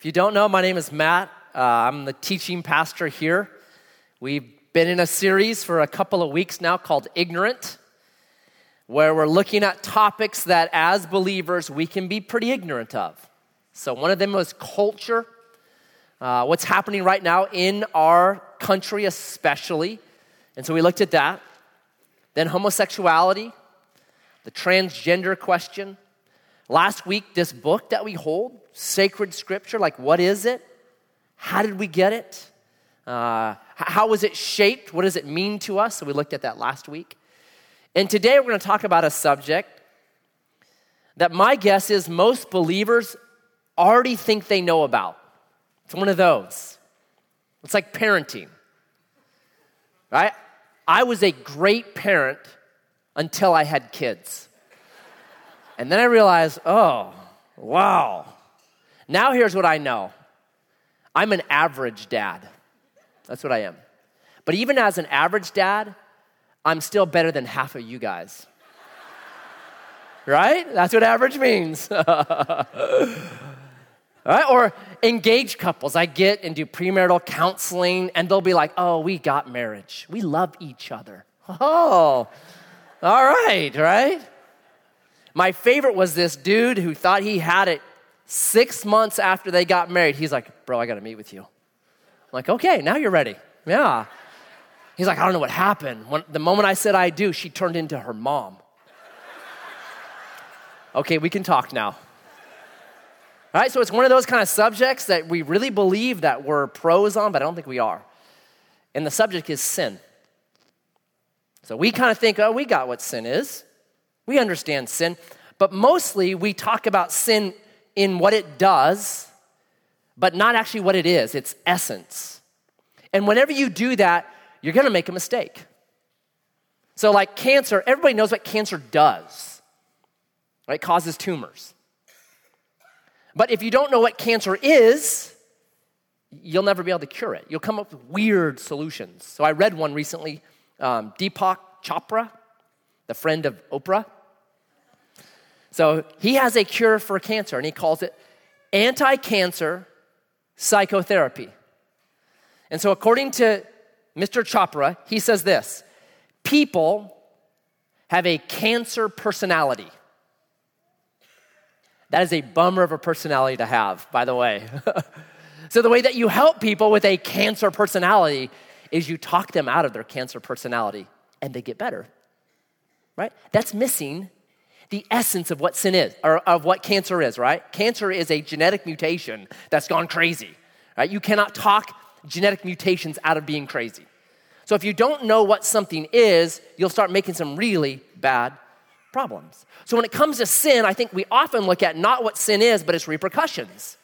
If 0.00 0.06
you 0.06 0.12
don't 0.12 0.32
know, 0.32 0.48
my 0.48 0.62
name 0.62 0.78
is 0.78 0.90
Matt. 0.90 1.28
Uh, 1.54 1.58
I'm 1.60 2.06
the 2.06 2.14
teaching 2.14 2.62
pastor 2.62 3.08
here. 3.08 3.50
We've 4.18 4.50
been 4.72 4.88
in 4.88 4.98
a 4.98 5.06
series 5.06 5.62
for 5.62 5.82
a 5.82 5.86
couple 5.86 6.22
of 6.22 6.30
weeks 6.30 6.58
now 6.58 6.78
called 6.78 7.08
Ignorant, 7.14 7.76
where 8.86 9.14
we're 9.14 9.26
looking 9.26 9.62
at 9.62 9.82
topics 9.82 10.44
that 10.44 10.70
as 10.72 11.04
believers 11.04 11.70
we 11.70 11.86
can 11.86 12.08
be 12.08 12.18
pretty 12.18 12.50
ignorant 12.50 12.94
of. 12.94 13.28
So, 13.74 13.92
one 13.92 14.10
of 14.10 14.18
them 14.18 14.32
was 14.32 14.54
culture, 14.54 15.26
uh, 16.18 16.46
what's 16.46 16.64
happening 16.64 17.04
right 17.04 17.22
now 17.22 17.48
in 17.52 17.84
our 17.94 18.40
country, 18.58 19.04
especially. 19.04 19.98
And 20.56 20.64
so 20.64 20.72
we 20.72 20.80
looked 20.80 21.02
at 21.02 21.10
that. 21.10 21.42
Then, 22.32 22.46
homosexuality, 22.46 23.52
the 24.44 24.50
transgender 24.50 25.38
question. 25.38 25.98
Last 26.70 27.04
week, 27.04 27.34
this 27.34 27.52
book 27.52 27.90
that 27.90 28.04
we 28.04 28.12
hold, 28.12 28.60
sacred 28.72 29.34
scripture, 29.34 29.80
like 29.80 29.98
what 29.98 30.20
is 30.20 30.44
it? 30.44 30.64
How 31.34 31.62
did 31.62 31.80
we 31.80 31.88
get 31.88 32.12
it? 32.12 32.48
Uh, 33.04 33.56
how 33.74 34.06
was 34.06 34.22
it 34.22 34.36
shaped? 34.36 34.94
What 34.94 35.02
does 35.02 35.16
it 35.16 35.26
mean 35.26 35.58
to 35.60 35.80
us? 35.80 35.96
So 35.96 36.06
we 36.06 36.12
looked 36.12 36.32
at 36.32 36.42
that 36.42 36.58
last 36.58 36.88
week. 36.88 37.18
And 37.96 38.08
today 38.08 38.38
we're 38.38 38.46
going 38.46 38.60
to 38.60 38.64
talk 38.64 38.84
about 38.84 39.04
a 39.04 39.10
subject 39.10 39.80
that 41.16 41.32
my 41.32 41.56
guess 41.56 41.90
is 41.90 42.08
most 42.08 42.52
believers 42.52 43.16
already 43.76 44.14
think 44.14 44.46
they 44.46 44.60
know 44.60 44.84
about. 44.84 45.18
It's 45.86 45.94
one 45.96 46.08
of 46.08 46.16
those. 46.16 46.78
It's 47.64 47.74
like 47.74 47.92
parenting, 47.92 48.46
right? 50.08 50.34
I 50.86 51.02
was 51.02 51.24
a 51.24 51.32
great 51.32 51.96
parent 51.96 52.38
until 53.16 53.54
I 53.54 53.64
had 53.64 53.90
kids. 53.90 54.46
And 55.80 55.90
then 55.90 55.98
I 55.98 56.04
realized, 56.04 56.60
oh, 56.64 57.12
wow, 57.56 58.26
now, 59.10 59.32
here's 59.32 59.56
what 59.56 59.66
I 59.66 59.78
know 59.78 60.12
I'm 61.16 61.32
an 61.32 61.42
average 61.50 62.08
dad. 62.08 62.48
That's 63.26 63.42
what 63.42 63.52
I 63.52 63.62
am. 63.62 63.74
But 64.44 64.54
even 64.54 64.78
as 64.78 64.98
an 64.98 65.06
average 65.06 65.50
dad, 65.50 65.96
I'm 66.64 66.80
still 66.80 67.06
better 67.06 67.32
than 67.32 67.44
half 67.44 67.74
of 67.74 67.82
you 67.82 67.98
guys. 67.98 68.46
right? 70.26 70.72
That's 70.72 70.94
what 70.94 71.02
average 71.02 71.36
means. 71.36 71.90
Right? 74.22 74.44
Or 74.50 74.74
engaged 75.02 75.58
couples, 75.58 75.96
I 75.96 76.04
get 76.04 76.44
and 76.44 76.54
do 76.54 76.66
premarital 76.66 77.24
counseling, 77.24 78.10
and 78.14 78.28
they'll 78.28 78.42
be 78.42 78.52
like, 78.52 78.70
oh, 78.76 79.00
we 79.00 79.18
got 79.18 79.50
marriage. 79.50 80.06
We 80.10 80.20
love 80.20 80.54
each 80.60 80.92
other. 80.92 81.24
Oh, 81.48 82.28
all 83.02 83.24
right, 83.24 83.74
right? 83.74 84.20
My 85.34 85.52
favorite 85.52 85.94
was 85.94 86.14
this 86.14 86.36
dude 86.36 86.78
who 86.78 86.94
thought 86.94 87.22
he 87.22 87.38
had 87.38 87.68
it 87.68 87.82
Six 88.32 88.84
months 88.84 89.18
after 89.18 89.50
they 89.50 89.64
got 89.64 89.90
married, 89.90 90.14
he's 90.14 90.30
like, 90.30 90.64
Bro, 90.64 90.78
I 90.78 90.86
gotta 90.86 91.00
meet 91.00 91.16
with 91.16 91.32
you. 91.32 91.40
I'm 91.40 91.46
like, 92.30 92.48
Okay, 92.48 92.80
now 92.80 92.94
you're 92.94 93.10
ready. 93.10 93.34
Yeah. 93.66 94.06
He's 94.96 95.08
like, 95.08 95.18
I 95.18 95.24
don't 95.24 95.32
know 95.32 95.40
what 95.40 95.50
happened. 95.50 96.08
When, 96.08 96.22
the 96.30 96.38
moment 96.38 96.66
I 96.66 96.74
said 96.74 96.94
I 96.94 97.10
do, 97.10 97.32
she 97.32 97.50
turned 97.50 97.74
into 97.74 97.98
her 97.98 98.12
mom. 98.12 98.58
okay, 100.94 101.18
we 101.18 101.28
can 101.28 101.42
talk 101.42 101.72
now. 101.72 101.88
All 103.52 103.60
right, 103.60 103.72
so 103.72 103.80
it's 103.80 103.90
one 103.90 104.04
of 104.04 104.10
those 104.10 104.26
kind 104.26 104.40
of 104.40 104.48
subjects 104.48 105.06
that 105.06 105.26
we 105.26 105.42
really 105.42 105.70
believe 105.70 106.20
that 106.20 106.44
we're 106.44 106.68
pros 106.68 107.16
on, 107.16 107.32
but 107.32 107.42
I 107.42 107.46
don't 107.46 107.56
think 107.56 107.66
we 107.66 107.80
are. 107.80 108.00
And 108.94 109.04
the 109.04 109.10
subject 109.10 109.50
is 109.50 109.60
sin. 109.60 109.98
So 111.64 111.76
we 111.76 111.90
kind 111.90 112.12
of 112.12 112.18
think, 112.18 112.38
oh, 112.38 112.52
we 112.52 112.64
got 112.64 112.86
what 112.86 113.02
sin 113.02 113.26
is. 113.26 113.64
We 114.30 114.38
understand 114.38 114.88
sin. 114.88 115.16
But 115.58 115.72
mostly 115.72 116.36
we 116.36 116.54
talk 116.54 116.86
about 116.86 117.10
sin 117.10 117.52
in 117.96 118.20
what 118.20 118.32
it 118.32 118.58
does, 118.58 119.26
but 120.16 120.36
not 120.36 120.54
actually 120.54 120.82
what 120.82 120.94
it 120.94 121.04
is, 121.04 121.34
its 121.34 121.56
essence. 121.66 122.40
And 123.12 123.26
whenever 123.26 123.50
you 123.50 123.68
do 123.68 123.96
that, 123.96 124.32
you're 124.62 124.72
gonna 124.72 124.88
make 124.88 125.08
a 125.08 125.12
mistake. 125.12 125.64
So, 126.94 127.10
like 127.10 127.34
cancer, 127.34 127.82
everybody 127.84 128.14
knows 128.14 128.30
what 128.30 128.44
cancer 128.44 128.78
does, 128.78 129.60
right? 130.68 130.76
It 130.76 130.80
causes 130.80 131.16
tumors. 131.16 131.74
But 133.34 133.50
if 133.50 133.64
you 133.64 133.72
don't 133.72 133.90
know 133.90 133.98
what 133.98 134.16
cancer 134.16 134.54
is, 134.54 135.34
you'll 136.30 136.62
never 136.62 136.84
be 136.84 136.92
able 136.92 137.00
to 137.00 137.06
cure 137.06 137.34
it. 137.34 137.46
You'll 137.48 137.58
come 137.58 137.80
up 137.80 137.92
with 137.92 138.04
weird 138.04 138.60
solutions. 138.60 139.24
So, 139.24 139.42
I 139.42 139.50
read 139.50 139.74
one 139.74 139.92
recently 139.92 140.40
um, 140.78 141.14
Deepak 141.18 141.56
Chopra, 141.82 142.30
the 143.08 143.14
friend 143.14 143.44
of 143.44 143.60
Oprah. 143.70 144.06
So 145.70 146.04
he 146.18 146.34
has 146.34 146.56
a 146.56 146.64
cure 146.64 146.98
for 146.98 147.18
cancer, 147.18 147.56
and 147.56 147.64
he 147.64 147.72
calls 147.72 148.02
it 148.02 148.14
anti 148.72 149.16
cancer 149.16 149.86
psychotherapy. 150.56 151.48
And 152.70 152.80
so, 152.80 152.90
according 152.90 153.32
to 153.32 153.64
Mr. 154.16 154.42
Chopra, 154.42 154.96
he 155.06 155.18
says 155.18 155.42
this 155.42 155.82
people 156.42 157.16
have 158.08 158.26
a 158.26 158.38
cancer 158.38 159.08
personality. 159.08 159.88
That 162.10 162.22
is 162.22 162.32
a 162.32 162.40
bummer 162.40 162.82
of 162.82 162.90
a 162.90 162.98
personality 162.98 163.56
to 163.58 163.66
have, 163.66 164.08
by 164.10 164.24
the 164.24 164.34
way. 164.34 164.66
so, 165.68 165.82
the 165.82 165.88
way 165.88 166.00
that 166.00 166.16
you 166.16 166.28
help 166.28 166.60
people 166.60 166.90
with 166.90 167.04
a 167.04 167.16
cancer 167.16 167.70
personality 167.70 168.50
is 168.90 169.08
you 169.08 169.16
talk 169.16 169.52
them 169.52 169.68
out 169.68 169.84
of 169.84 169.92
their 169.92 170.02
cancer 170.02 170.40
personality 170.40 171.06
and 171.40 171.54
they 171.54 171.62
get 171.62 171.78
better, 171.78 172.08
right? 173.16 173.32
That's 173.52 173.72
missing 173.72 174.30
the 174.90 175.06
essence 175.10 175.50
of 175.50 175.60
what 175.60 175.76
sin 175.76 175.94
is, 175.94 176.14
or 176.22 176.38
of 176.38 176.64
what 176.64 176.82
cancer 176.82 177.22
is, 177.22 177.38
right? 177.38 177.62
Cancer 177.72 178.10
is 178.10 178.30
a 178.30 178.40
genetic 178.40 178.84
mutation 178.86 179.48
that's 179.70 179.88
gone 179.88 180.08
crazy, 180.08 180.50
right? 180.96 181.08
You 181.08 181.20
cannot 181.20 181.54
talk 181.54 181.96
genetic 182.26 182.64
mutations 182.64 183.18
out 183.24 183.36
of 183.36 183.46
being 183.46 183.66
crazy. 183.66 184.04
So 184.64 184.74
if 184.74 184.84
you 184.84 184.92
don't 184.92 185.24
know 185.24 185.42
what 185.42 185.64
something 185.64 186.06
is, 186.12 186.60
you'll 186.76 186.90
start 186.90 187.10
making 187.10 187.34
some 187.34 187.56
really 187.56 188.00
bad 188.16 188.52
problems. 189.12 189.64
So 189.84 189.96
when 189.96 190.04
it 190.04 190.12
comes 190.12 190.38
to 190.38 190.46
sin, 190.46 190.84
I 190.84 190.92
think 190.92 191.12
we 191.12 191.24
often 191.30 191.62
look 191.62 191.82
at 191.82 191.96
not 191.96 192.22
what 192.22 192.36
sin 192.36 192.62
is, 192.62 192.82
but 192.82 192.94
its 192.94 193.08
repercussions. 193.08 193.96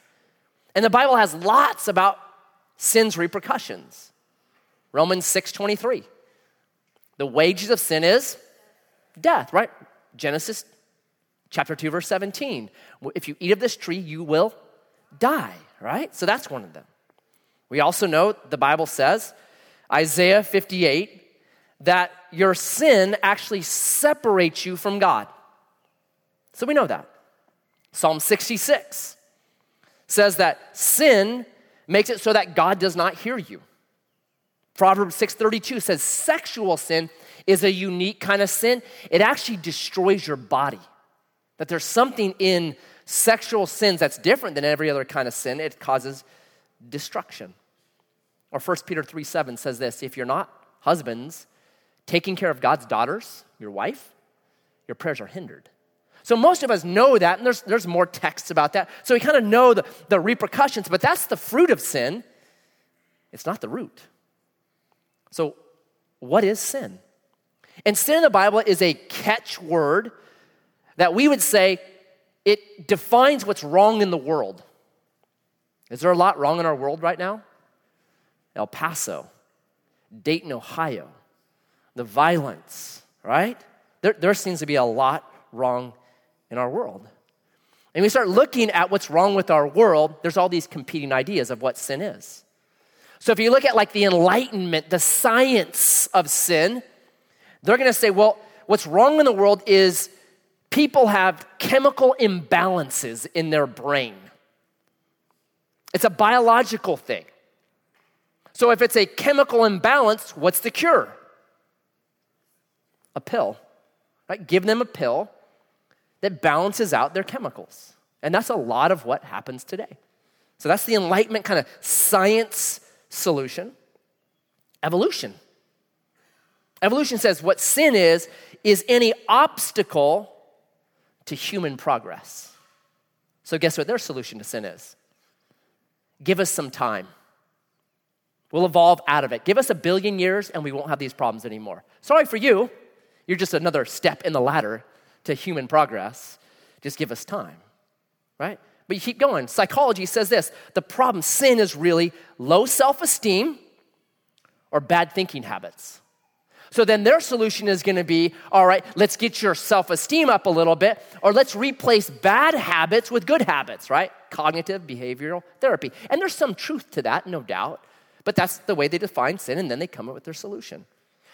And 0.74 0.84
the 0.84 0.90
Bible 0.90 1.16
has 1.16 1.34
lots 1.34 1.88
about 1.88 2.18
sin's 2.76 3.16
repercussions. 3.16 4.12
Romans 4.92 5.24
6:23. 5.26 6.04
The 7.18 7.26
wages 7.26 7.70
of 7.70 7.80
sin 7.80 8.04
is 8.04 8.36
death, 9.20 9.52
right? 9.52 9.70
Genesis 10.16 10.64
chapter 11.56 11.74
2, 11.74 11.88
verse 11.88 12.06
17. 12.06 12.68
If 13.14 13.28
you 13.28 13.36
eat 13.40 13.50
of 13.50 13.60
this 13.60 13.76
tree, 13.76 13.96
you 13.96 14.22
will 14.22 14.54
die, 15.18 15.54
right? 15.80 16.14
So 16.14 16.26
that's 16.26 16.50
one 16.50 16.62
of 16.62 16.74
them. 16.74 16.84
We 17.70 17.80
also 17.80 18.06
know 18.06 18.34
the 18.50 18.58
Bible 18.58 18.84
says, 18.84 19.32
Isaiah 19.90 20.42
58, 20.42 21.22
that 21.80 22.12
your 22.30 22.54
sin 22.54 23.16
actually 23.22 23.62
separates 23.62 24.66
you 24.66 24.76
from 24.76 24.98
God. 24.98 25.28
So 26.52 26.66
we 26.66 26.74
know 26.74 26.86
that. 26.86 27.08
Psalm 27.90 28.20
66 28.20 29.16
says 30.08 30.36
that 30.36 30.76
sin 30.76 31.46
makes 31.88 32.10
it 32.10 32.20
so 32.20 32.34
that 32.34 32.54
God 32.54 32.78
does 32.78 32.96
not 32.96 33.14
hear 33.14 33.38
you. 33.38 33.62
Proverbs 34.74 35.16
6:32 35.16 35.80
says 35.80 36.02
sexual 36.02 36.76
sin 36.76 37.08
is 37.46 37.64
a 37.64 37.72
unique 37.72 38.20
kind 38.20 38.42
of 38.42 38.50
sin. 38.50 38.82
It 39.10 39.22
actually 39.22 39.56
destroys 39.56 40.26
your 40.26 40.36
body. 40.36 40.80
That 41.58 41.68
there's 41.68 41.84
something 41.84 42.34
in 42.38 42.76
sexual 43.04 43.66
sins 43.66 44.00
that's 44.00 44.18
different 44.18 44.54
than 44.54 44.64
every 44.64 44.90
other 44.90 45.04
kind 45.04 45.26
of 45.28 45.34
sin. 45.34 45.60
It 45.60 45.80
causes 45.80 46.24
destruction. 46.88 47.54
Or 48.50 48.60
1 48.60 48.76
Peter 48.86 49.02
3 49.02 49.24
7 49.24 49.56
says 49.56 49.78
this 49.78 50.02
if 50.02 50.16
you're 50.16 50.26
not 50.26 50.50
husbands 50.80 51.46
taking 52.06 52.36
care 52.36 52.50
of 52.50 52.60
God's 52.60 52.86
daughters, 52.86 53.44
your 53.58 53.70
wife, 53.70 54.12
your 54.86 54.94
prayers 54.94 55.20
are 55.20 55.26
hindered. 55.26 55.68
So 56.22 56.36
most 56.36 56.62
of 56.62 56.70
us 56.70 56.84
know 56.84 57.18
that, 57.18 57.38
and 57.38 57.46
there's, 57.46 57.62
there's 57.62 57.86
more 57.86 58.06
texts 58.06 58.50
about 58.50 58.72
that. 58.72 58.88
So 59.04 59.14
we 59.14 59.20
kind 59.20 59.36
of 59.36 59.44
know 59.44 59.74
the, 59.74 59.84
the 60.08 60.18
repercussions, 60.18 60.88
but 60.88 61.00
that's 61.00 61.26
the 61.26 61.36
fruit 61.36 61.70
of 61.70 61.80
sin. 61.80 62.24
It's 63.32 63.46
not 63.46 63.60
the 63.60 63.68
root. 63.68 64.02
So, 65.30 65.54
what 66.20 66.42
is 66.44 66.58
sin? 66.58 66.98
And 67.84 67.96
sin 67.96 68.16
in 68.16 68.22
the 68.22 68.30
Bible 68.30 68.62
is 68.64 68.80
a 68.80 68.94
catch 68.94 69.60
word 69.60 70.12
that 70.96 71.14
we 71.14 71.28
would 71.28 71.42
say 71.42 71.80
it 72.44 72.86
defines 72.86 73.44
what's 73.44 73.64
wrong 73.64 74.02
in 74.02 74.10
the 74.10 74.16
world. 74.16 74.62
Is 75.90 76.00
there 76.00 76.10
a 76.10 76.16
lot 76.16 76.38
wrong 76.38 76.60
in 76.60 76.66
our 76.66 76.74
world 76.74 77.02
right 77.02 77.18
now? 77.18 77.42
El 78.54 78.66
Paso, 78.66 79.28
Dayton, 80.22 80.52
Ohio, 80.52 81.08
the 81.94 82.04
violence, 82.04 83.02
right? 83.22 83.60
There, 84.00 84.14
there 84.18 84.34
seems 84.34 84.60
to 84.60 84.66
be 84.66 84.76
a 84.76 84.84
lot 84.84 85.30
wrong 85.52 85.92
in 86.50 86.58
our 86.58 86.70
world. 86.70 87.08
And 87.94 88.02
we 88.02 88.08
start 88.08 88.28
looking 88.28 88.70
at 88.70 88.90
what's 88.90 89.10
wrong 89.10 89.34
with 89.34 89.50
our 89.50 89.66
world, 89.66 90.16
there's 90.22 90.36
all 90.36 90.48
these 90.48 90.66
competing 90.66 91.12
ideas 91.12 91.50
of 91.50 91.62
what 91.62 91.78
sin 91.78 92.02
is. 92.02 92.44
So 93.18 93.32
if 93.32 93.40
you 93.40 93.50
look 93.50 93.64
at 93.64 93.74
like 93.74 93.92
the 93.92 94.04
enlightenment, 94.04 94.90
the 94.90 94.98
science 94.98 96.06
of 96.08 96.28
sin, 96.28 96.82
they're 97.62 97.78
gonna 97.78 97.92
say, 97.92 98.10
well, 98.10 98.38
what's 98.66 98.86
wrong 98.86 99.18
in 99.18 99.24
the 99.24 99.32
world 99.32 99.62
is 99.66 100.10
people 100.70 101.08
have 101.08 101.46
chemical 101.58 102.14
imbalances 102.20 103.26
in 103.34 103.50
their 103.50 103.66
brain. 103.66 104.14
It's 105.94 106.04
a 106.04 106.10
biological 106.10 106.96
thing. 106.96 107.24
So 108.52 108.70
if 108.70 108.80
it's 108.82 108.96
a 108.96 109.06
chemical 109.06 109.64
imbalance, 109.64 110.36
what's 110.36 110.60
the 110.60 110.70
cure? 110.70 111.12
A 113.14 113.20
pill, 113.20 113.58
right? 114.28 114.46
Give 114.46 114.64
them 114.64 114.80
a 114.80 114.86
pill 114.86 115.30
that 116.20 116.42
balances 116.42 116.92
out 116.92 117.14
their 117.14 117.22
chemicals. 117.22 117.94
And 118.22 118.34
that's 118.34 118.50
a 118.50 118.56
lot 118.56 118.92
of 118.92 119.04
what 119.04 119.24
happens 119.24 119.62
today. 119.62 119.98
So 120.58 120.68
that's 120.68 120.84
the 120.84 120.94
Enlightenment 120.94 121.44
kind 121.44 121.60
of 121.60 121.66
science 121.80 122.80
solution. 123.08 123.72
Evolution. 124.82 125.34
Evolution 126.82 127.18
says 127.18 127.42
what 127.42 127.60
sin 127.60 127.94
is, 127.94 128.28
is 128.64 128.84
any 128.88 129.12
obstacle 129.28 130.32
to 131.26 131.34
human 131.34 131.76
progress. 131.76 132.54
So, 133.42 133.58
guess 133.58 133.78
what 133.78 133.86
their 133.86 133.98
solution 133.98 134.38
to 134.38 134.44
sin 134.44 134.64
is? 134.64 134.96
Give 136.22 136.40
us 136.40 136.50
some 136.50 136.70
time. 136.70 137.08
We'll 138.50 138.66
evolve 138.66 139.00
out 139.06 139.24
of 139.24 139.32
it. 139.32 139.44
Give 139.44 139.58
us 139.58 139.70
a 139.70 139.74
billion 139.74 140.18
years 140.18 140.50
and 140.50 140.64
we 140.64 140.72
won't 140.72 140.88
have 140.88 140.98
these 140.98 141.12
problems 141.12 141.44
anymore. 141.44 141.84
Sorry 142.00 142.24
for 142.24 142.36
you. 142.36 142.70
You're 143.26 143.36
just 143.36 143.54
another 143.54 143.84
step 143.84 144.22
in 144.22 144.32
the 144.32 144.40
ladder 144.40 144.84
to 145.24 145.34
human 145.34 145.66
progress. 145.68 146.38
Just 146.80 146.96
give 146.96 147.10
us 147.10 147.24
time, 147.24 147.56
right? 148.38 148.58
But 148.86 148.96
you 148.96 149.00
keep 149.00 149.18
going. 149.18 149.48
Psychology 149.48 150.06
says 150.06 150.28
this 150.28 150.52
the 150.74 150.82
problem, 150.82 151.22
sin, 151.22 151.58
is 151.58 151.74
really 151.74 152.12
low 152.38 152.66
self 152.66 153.02
esteem 153.02 153.58
or 154.70 154.80
bad 154.80 155.12
thinking 155.12 155.42
habits. 155.42 156.00
So 156.70 156.84
then 156.84 157.04
their 157.04 157.20
solution 157.20 157.68
is 157.68 157.82
going 157.82 157.96
to 157.96 158.04
be 158.04 158.34
all 158.50 158.66
right, 158.66 158.84
let's 158.96 159.16
get 159.16 159.42
your 159.42 159.54
self 159.54 159.90
esteem 159.90 160.28
up 160.28 160.46
a 160.46 160.50
little 160.50 160.76
bit, 160.76 161.02
or 161.22 161.32
let's 161.32 161.54
replace 161.54 162.10
bad 162.10 162.54
habits 162.54 163.10
with 163.10 163.26
good 163.26 163.42
habits, 163.42 163.90
right? 163.90 164.10
Cognitive 164.30 164.82
behavioral 164.86 165.42
therapy. 165.60 165.92
And 166.10 166.20
there's 166.20 166.34
some 166.34 166.54
truth 166.54 166.90
to 166.92 167.02
that, 167.02 167.26
no 167.26 167.42
doubt, 167.42 167.84
but 168.24 168.34
that's 168.34 168.58
the 168.58 168.74
way 168.74 168.88
they 168.88 168.98
define 168.98 169.38
sin, 169.38 169.58
and 169.58 169.70
then 169.70 169.78
they 169.78 169.86
come 169.86 170.08
up 170.08 170.14
with 170.14 170.24
their 170.24 170.34
solution. 170.34 170.84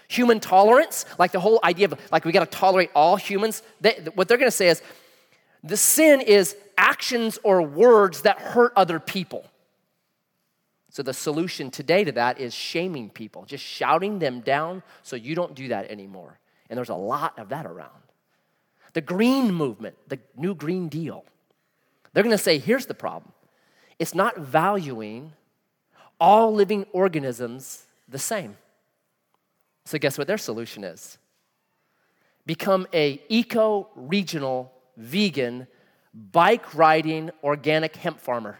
Human 0.08 0.40
tolerance, 0.40 1.06
like 1.18 1.32
the 1.32 1.40
whole 1.40 1.58
idea 1.64 1.86
of 1.86 1.94
like 2.10 2.24
we 2.24 2.32
got 2.32 2.50
to 2.50 2.58
tolerate 2.58 2.90
all 2.94 3.16
humans, 3.16 3.62
they, 3.80 4.06
what 4.14 4.28
they're 4.28 4.36
going 4.36 4.50
to 4.50 4.56
say 4.56 4.68
is 4.68 4.82
the 5.64 5.76
sin 5.76 6.20
is 6.20 6.56
actions 6.76 7.38
or 7.42 7.62
words 7.62 8.22
that 8.22 8.38
hurt 8.40 8.72
other 8.76 8.98
people. 8.98 9.46
So 10.92 11.02
the 11.02 11.14
solution 11.14 11.70
today 11.70 12.04
to 12.04 12.12
that 12.12 12.38
is 12.38 12.52
shaming 12.52 13.08
people, 13.08 13.46
just 13.46 13.64
shouting 13.64 14.18
them 14.18 14.40
down 14.40 14.82
so 15.02 15.16
you 15.16 15.34
don't 15.34 15.54
do 15.54 15.68
that 15.68 15.90
anymore. 15.90 16.38
And 16.68 16.76
there's 16.76 16.90
a 16.90 16.94
lot 16.94 17.38
of 17.38 17.48
that 17.48 17.64
around. 17.64 18.02
The 18.92 19.00
green 19.00 19.54
movement, 19.54 19.96
the 20.08 20.18
new 20.36 20.54
Green 20.54 20.90
Deal, 20.90 21.24
they're 22.12 22.22
going 22.22 22.36
to 22.36 22.42
say 22.42 22.58
here's 22.58 22.84
the 22.84 22.94
problem 22.94 23.32
it's 23.98 24.14
not 24.14 24.36
valuing 24.36 25.32
all 26.20 26.52
living 26.52 26.84
organisms 26.92 27.86
the 28.06 28.18
same. 28.18 28.58
So 29.86 29.96
guess 29.98 30.18
what 30.18 30.26
their 30.26 30.36
solution 30.36 30.84
is? 30.84 31.16
Become 32.44 32.86
a 32.92 33.22
eco-regional 33.30 34.70
vegan 34.98 35.66
bike 36.12 36.74
riding 36.74 37.30
organic 37.42 37.96
hemp 37.96 38.20
farmer. 38.20 38.58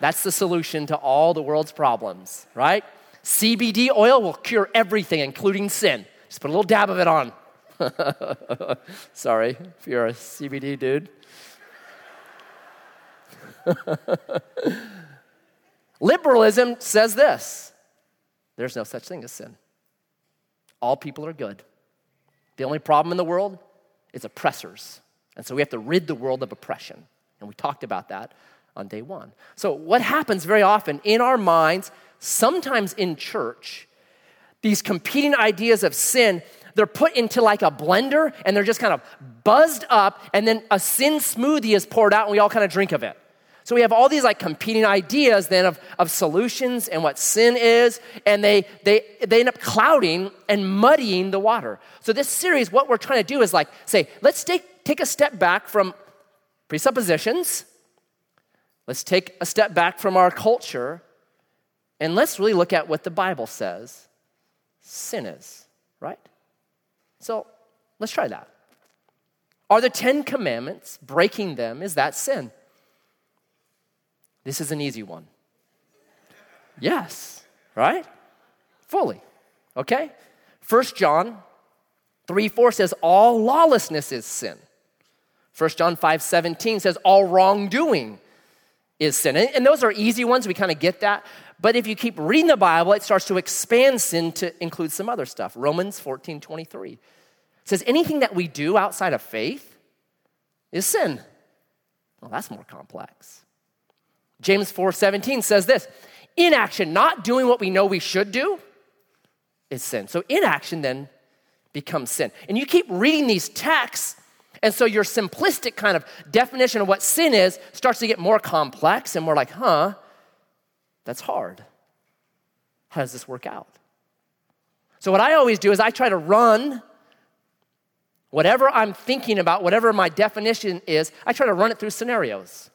That's 0.00 0.22
the 0.22 0.32
solution 0.32 0.86
to 0.86 0.96
all 0.96 1.34
the 1.34 1.42
world's 1.42 1.72
problems, 1.72 2.46
right? 2.54 2.84
CBD 3.24 3.88
oil 3.94 4.22
will 4.22 4.34
cure 4.34 4.70
everything, 4.74 5.20
including 5.20 5.68
sin. 5.68 6.06
Just 6.28 6.40
put 6.40 6.48
a 6.48 6.52
little 6.52 6.62
dab 6.62 6.90
of 6.90 6.98
it 6.98 7.06
on. 7.06 7.32
Sorry 9.12 9.56
if 9.78 9.86
you're 9.86 10.06
a 10.06 10.12
CBD 10.12 10.78
dude. 10.78 11.08
Liberalism 16.00 16.76
says 16.78 17.14
this 17.14 17.72
there's 18.56 18.76
no 18.76 18.84
such 18.84 19.04
thing 19.04 19.24
as 19.24 19.32
sin. 19.32 19.56
All 20.80 20.96
people 20.96 21.26
are 21.26 21.32
good. 21.32 21.62
The 22.56 22.64
only 22.64 22.78
problem 22.78 23.12
in 23.12 23.16
the 23.16 23.24
world 23.24 23.58
is 24.12 24.24
oppressors. 24.24 25.00
And 25.36 25.44
so 25.44 25.54
we 25.54 25.60
have 25.60 25.68
to 25.70 25.78
rid 25.78 26.06
the 26.06 26.14
world 26.14 26.42
of 26.42 26.52
oppression. 26.52 27.06
And 27.40 27.48
we 27.48 27.54
talked 27.54 27.84
about 27.84 28.08
that 28.08 28.32
on 28.76 28.88
day 28.88 29.02
one. 29.02 29.32
So, 29.56 29.72
what 29.72 30.02
happens 30.02 30.44
very 30.44 30.62
often 30.62 31.00
in 31.02 31.20
our 31.20 31.38
minds, 31.38 31.90
sometimes 32.18 32.92
in 32.92 33.16
church, 33.16 33.88
these 34.62 34.82
competing 34.82 35.34
ideas 35.34 35.82
of 35.82 35.94
sin, 35.94 36.42
they're 36.74 36.86
put 36.86 37.16
into 37.16 37.40
like 37.40 37.62
a 37.62 37.70
blender 37.70 38.32
and 38.44 38.54
they're 38.54 38.64
just 38.64 38.80
kind 38.80 38.92
of 38.92 39.00
buzzed 39.44 39.84
up, 39.88 40.20
and 40.34 40.46
then 40.46 40.62
a 40.70 40.78
sin 40.78 41.14
smoothie 41.14 41.74
is 41.74 41.86
poured 41.86 42.12
out 42.12 42.26
and 42.26 42.32
we 42.32 42.38
all 42.38 42.50
kind 42.50 42.64
of 42.64 42.70
drink 42.70 42.92
of 42.92 43.02
it. 43.02 43.18
So 43.64 43.74
we 43.74 43.80
have 43.80 43.90
all 43.90 44.08
these 44.08 44.22
like 44.22 44.38
competing 44.38 44.84
ideas 44.84 45.48
then 45.48 45.66
of, 45.66 45.80
of 45.98 46.08
solutions 46.08 46.86
and 46.86 47.02
what 47.02 47.18
sin 47.18 47.56
is, 47.56 48.00
and 48.24 48.44
they, 48.44 48.64
they, 48.84 49.02
they 49.26 49.40
end 49.40 49.48
up 49.48 49.58
clouding 49.58 50.30
and 50.48 50.68
muddying 50.68 51.32
the 51.32 51.40
water. 51.40 51.80
So 52.00 52.12
this 52.12 52.28
series, 52.28 52.70
what 52.70 52.88
we're 52.88 52.96
trying 52.96 53.18
to 53.18 53.26
do 53.26 53.42
is 53.42 53.52
like 53.52 53.68
say, 53.86 54.08
let's 54.20 54.44
take, 54.44 54.84
take 54.84 55.00
a 55.00 55.06
step 55.06 55.38
back 55.38 55.66
from 55.66 55.94
presuppositions 56.68 57.64
Let's 58.86 59.02
take 59.02 59.36
a 59.40 59.46
step 59.46 59.74
back 59.74 59.98
from 59.98 60.16
our 60.16 60.30
culture 60.30 61.02
and 61.98 62.14
let's 62.14 62.38
really 62.38 62.52
look 62.52 62.72
at 62.72 62.88
what 62.88 63.04
the 63.04 63.10
Bible 63.10 63.46
says 63.46 64.06
sin 64.82 65.26
is, 65.26 65.66
right? 66.00 66.18
So 67.20 67.46
let's 67.98 68.12
try 68.12 68.28
that. 68.28 68.48
Are 69.68 69.80
the 69.80 69.90
Ten 69.90 70.22
Commandments, 70.22 70.98
breaking 71.02 71.56
them, 71.56 71.82
is 71.82 71.94
that 71.96 72.14
sin? 72.14 72.52
This 74.44 74.60
is 74.60 74.70
an 74.70 74.80
easy 74.80 75.02
one. 75.02 75.26
Yes, 76.78 77.42
right? 77.74 78.06
Fully. 78.86 79.20
Okay? 79.76 80.12
First 80.60 80.94
John 80.94 81.38
3 82.28 82.48
4 82.48 82.72
says, 82.72 82.94
All 83.00 83.42
lawlessness 83.42 84.12
is 84.12 84.24
sin. 84.24 84.58
First 85.52 85.78
John 85.78 85.96
5 85.96 86.22
17 86.22 86.78
says, 86.78 86.96
All 86.98 87.26
wrongdoing 87.26 88.20
is 88.98 89.16
sin. 89.16 89.36
And 89.36 89.64
those 89.64 89.82
are 89.82 89.92
easy 89.92 90.24
ones, 90.24 90.48
we 90.48 90.54
kind 90.54 90.70
of 90.70 90.78
get 90.78 91.00
that. 91.00 91.24
But 91.60 91.76
if 91.76 91.86
you 91.86 91.96
keep 91.96 92.18
reading 92.18 92.48
the 92.48 92.56
Bible, 92.56 92.92
it 92.92 93.02
starts 93.02 93.26
to 93.26 93.36
expand 93.36 94.00
sin 94.00 94.32
to 94.32 94.52
include 94.62 94.92
some 94.92 95.08
other 95.08 95.26
stuff. 95.26 95.52
Romans 95.56 95.98
14 96.00 96.40
23 96.40 96.98
says, 97.64 97.82
anything 97.86 98.20
that 98.20 98.34
we 98.34 98.46
do 98.46 98.76
outside 98.76 99.12
of 99.12 99.20
faith 99.20 99.76
is 100.72 100.86
sin. 100.86 101.20
Well, 102.20 102.30
that's 102.30 102.50
more 102.50 102.64
complex. 102.64 103.42
James 104.40 104.70
4 104.70 104.92
17 104.92 105.42
says 105.42 105.66
this 105.66 105.88
inaction, 106.36 106.92
not 106.92 107.24
doing 107.24 107.48
what 107.48 107.60
we 107.60 107.70
know 107.70 107.86
we 107.86 107.98
should 107.98 108.30
do, 108.30 108.58
is 109.70 109.82
sin. 109.82 110.08
So 110.08 110.22
inaction 110.28 110.82
then 110.82 111.08
becomes 111.72 112.10
sin. 112.10 112.30
And 112.48 112.56
you 112.56 112.66
keep 112.66 112.86
reading 112.88 113.26
these 113.26 113.48
texts, 113.48 114.16
and 114.66 114.74
so 114.74 114.84
your 114.84 115.04
simplistic 115.04 115.76
kind 115.76 115.96
of 115.96 116.04
definition 116.28 116.80
of 116.80 116.88
what 116.88 117.00
sin 117.00 117.34
is 117.34 117.60
starts 117.72 118.00
to 118.00 118.08
get 118.08 118.18
more 118.18 118.40
complex, 118.40 119.14
and 119.14 119.24
we're 119.24 119.36
like, 119.36 119.52
huh, 119.52 119.94
that's 121.04 121.20
hard. 121.20 121.64
How 122.88 123.02
does 123.02 123.12
this 123.12 123.28
work 123.28 123.46
out? 123.46 123.68
So, 124.98 125.12
what 125.12 125.20
I 125.20 125.34
always 125.34 125.60
do 125.60 125.70
is 125.70 125.78
I 125.78 125.90
try 125.90 126.08
to 126.08 126.16
run 126.16 126.82
whatever 128.30 128.68
I'm 128.68 128.92
thinking 128.92 129.38
about, 129.38 129.62
whatever 129.62 129.92
my 129.92 130.08
definition 130.08 130.82
is, 130.88 131.12
I 131.24 131.32
try 131.32 131.46
to 131.46 131.54
run 131.54 131.70
it 131.70 131.78
through 131.78 131.90
scenarios. 131.90 132.68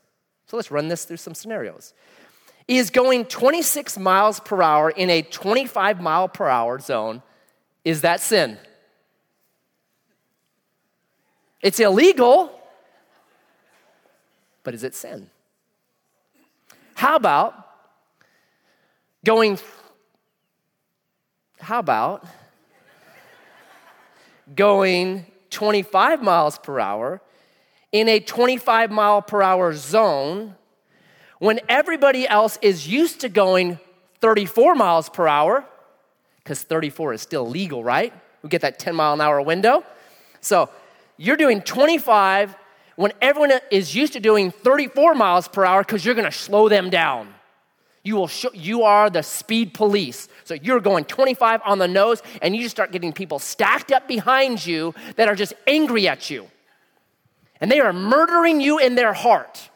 So, 0.45 0.55
let's 0.55 0.71
run 0.71 0.87
this 0.87 1.03
through 1.03 1.17
some 1.17 1.35
scenarios. 1.35 1.93
Is 2.69 2.89
going 2.89 3.25
26 3.25 3.97
miles 3.97 4.39
per 4.39 4.61
hour 4.61 4.91
in 4.91 5.09
a 5.09 5.23
25 5.23 5.99
mile 5.99 6.29
per 6.29 6.47
hour 6.47 6.79
zone, 6.79 7.21
is 7.83 7.99
that 7.99 8.21
sin? 8.21 8.57
It's 11.61 11.79
illegal, 11.79 12.59
but 14.63 14.73
is 14.73 14.83
it 14.83 14.95
sin? 14.95 15.29
How 16.95 17.15
about 17.15 17.53
going, 19.23 19.59
how 21.59 21.79
about 21.79 22.25
going 24.55 25.25
25 25.51 26.23
miles 26.23 26.57
per 26.57 26.79
hour 26.79 27.21
in 27.91 28.07
a 28.07 28.19
25 28.19 28.91
mile 28.91 29.21
per 29.21 29.41
hour 29.41 29.73
zone 29.73 30.55
when 31.39 31.59
everybody 31.67 32.27
else 32.27 32.57
is 32.61 32.87
used 32.87 33.21
to 33.21 33.29
going 33.29 33.79
34 34.19 34.75
miles 34.75 35.09
per 35.09 35.27
hour, 35.27 35.65
because 36.37 36.61
34 36.63 37.13
is 37.13 37.21
still 37.21 37.47
legal, 37.47 37.83
right? 37.83 38.13
We 38.43 38.49
get 38.49 38.61
that 38.61 38.79
10 38.79 38.95
mile 38.95 39.13
an 39.13 39.21
hour 39.21 39.41
window. 39.41 39.83
So 40.39 40.69
you're 41.17 41.37
doing 41.37 41.61
25 41.61 42.55
when 42.95 43.13
everyone 43.21 43.51
is 43.71 43.95
used 43.95 44.13
to 44.13 44.19
doing 44.19 44.51
34 44.51 45.15
miles 45.15 45.47
per 45.47 45.65
hour 45.65 45.83
because 45.83 46.05
you're 46.05 46.15
going 46.15 46.29
to 46.29 46.31
slow 46.31 46.69
them 46.69 46.89
down. 46.89 47.33
You 48.03 48.15
will 48.15 48.31
you 48.53 48.83
are 48.83 49.09
the 49.09 49.21
speed 49.21 49.73
police. 49.73 50.27
So 50.43 50.55
you're 50.55 50.79
going 50.79 51.05
25 51.05 51.61
on 51.65 51.77
the 51.77 51.87
nose 51.87 52.21
and 52.41 52.55
you 52.55 52.63
just 52.63 52.75
start 52.75 52.91
getting 52.91 53.13
people 53.13 53.37
stacked 53.37 53.91
up 53.91 54.07
behind 54.07 54.65
you 54.65 54.95
that 55.17 55.27
are 55.27 55.35
just 55.35 55.53
angry 55.67 56.07
at 56.07 56.29
you. 56.29 56.47
And 57.59 57.69
they 57.69 57.79
are 57.79 57.93
murdering 57.93 58.59
you 58.59 58.79
in 58.79 58.95
their 58.95 59.13
heart. 59.13 59.69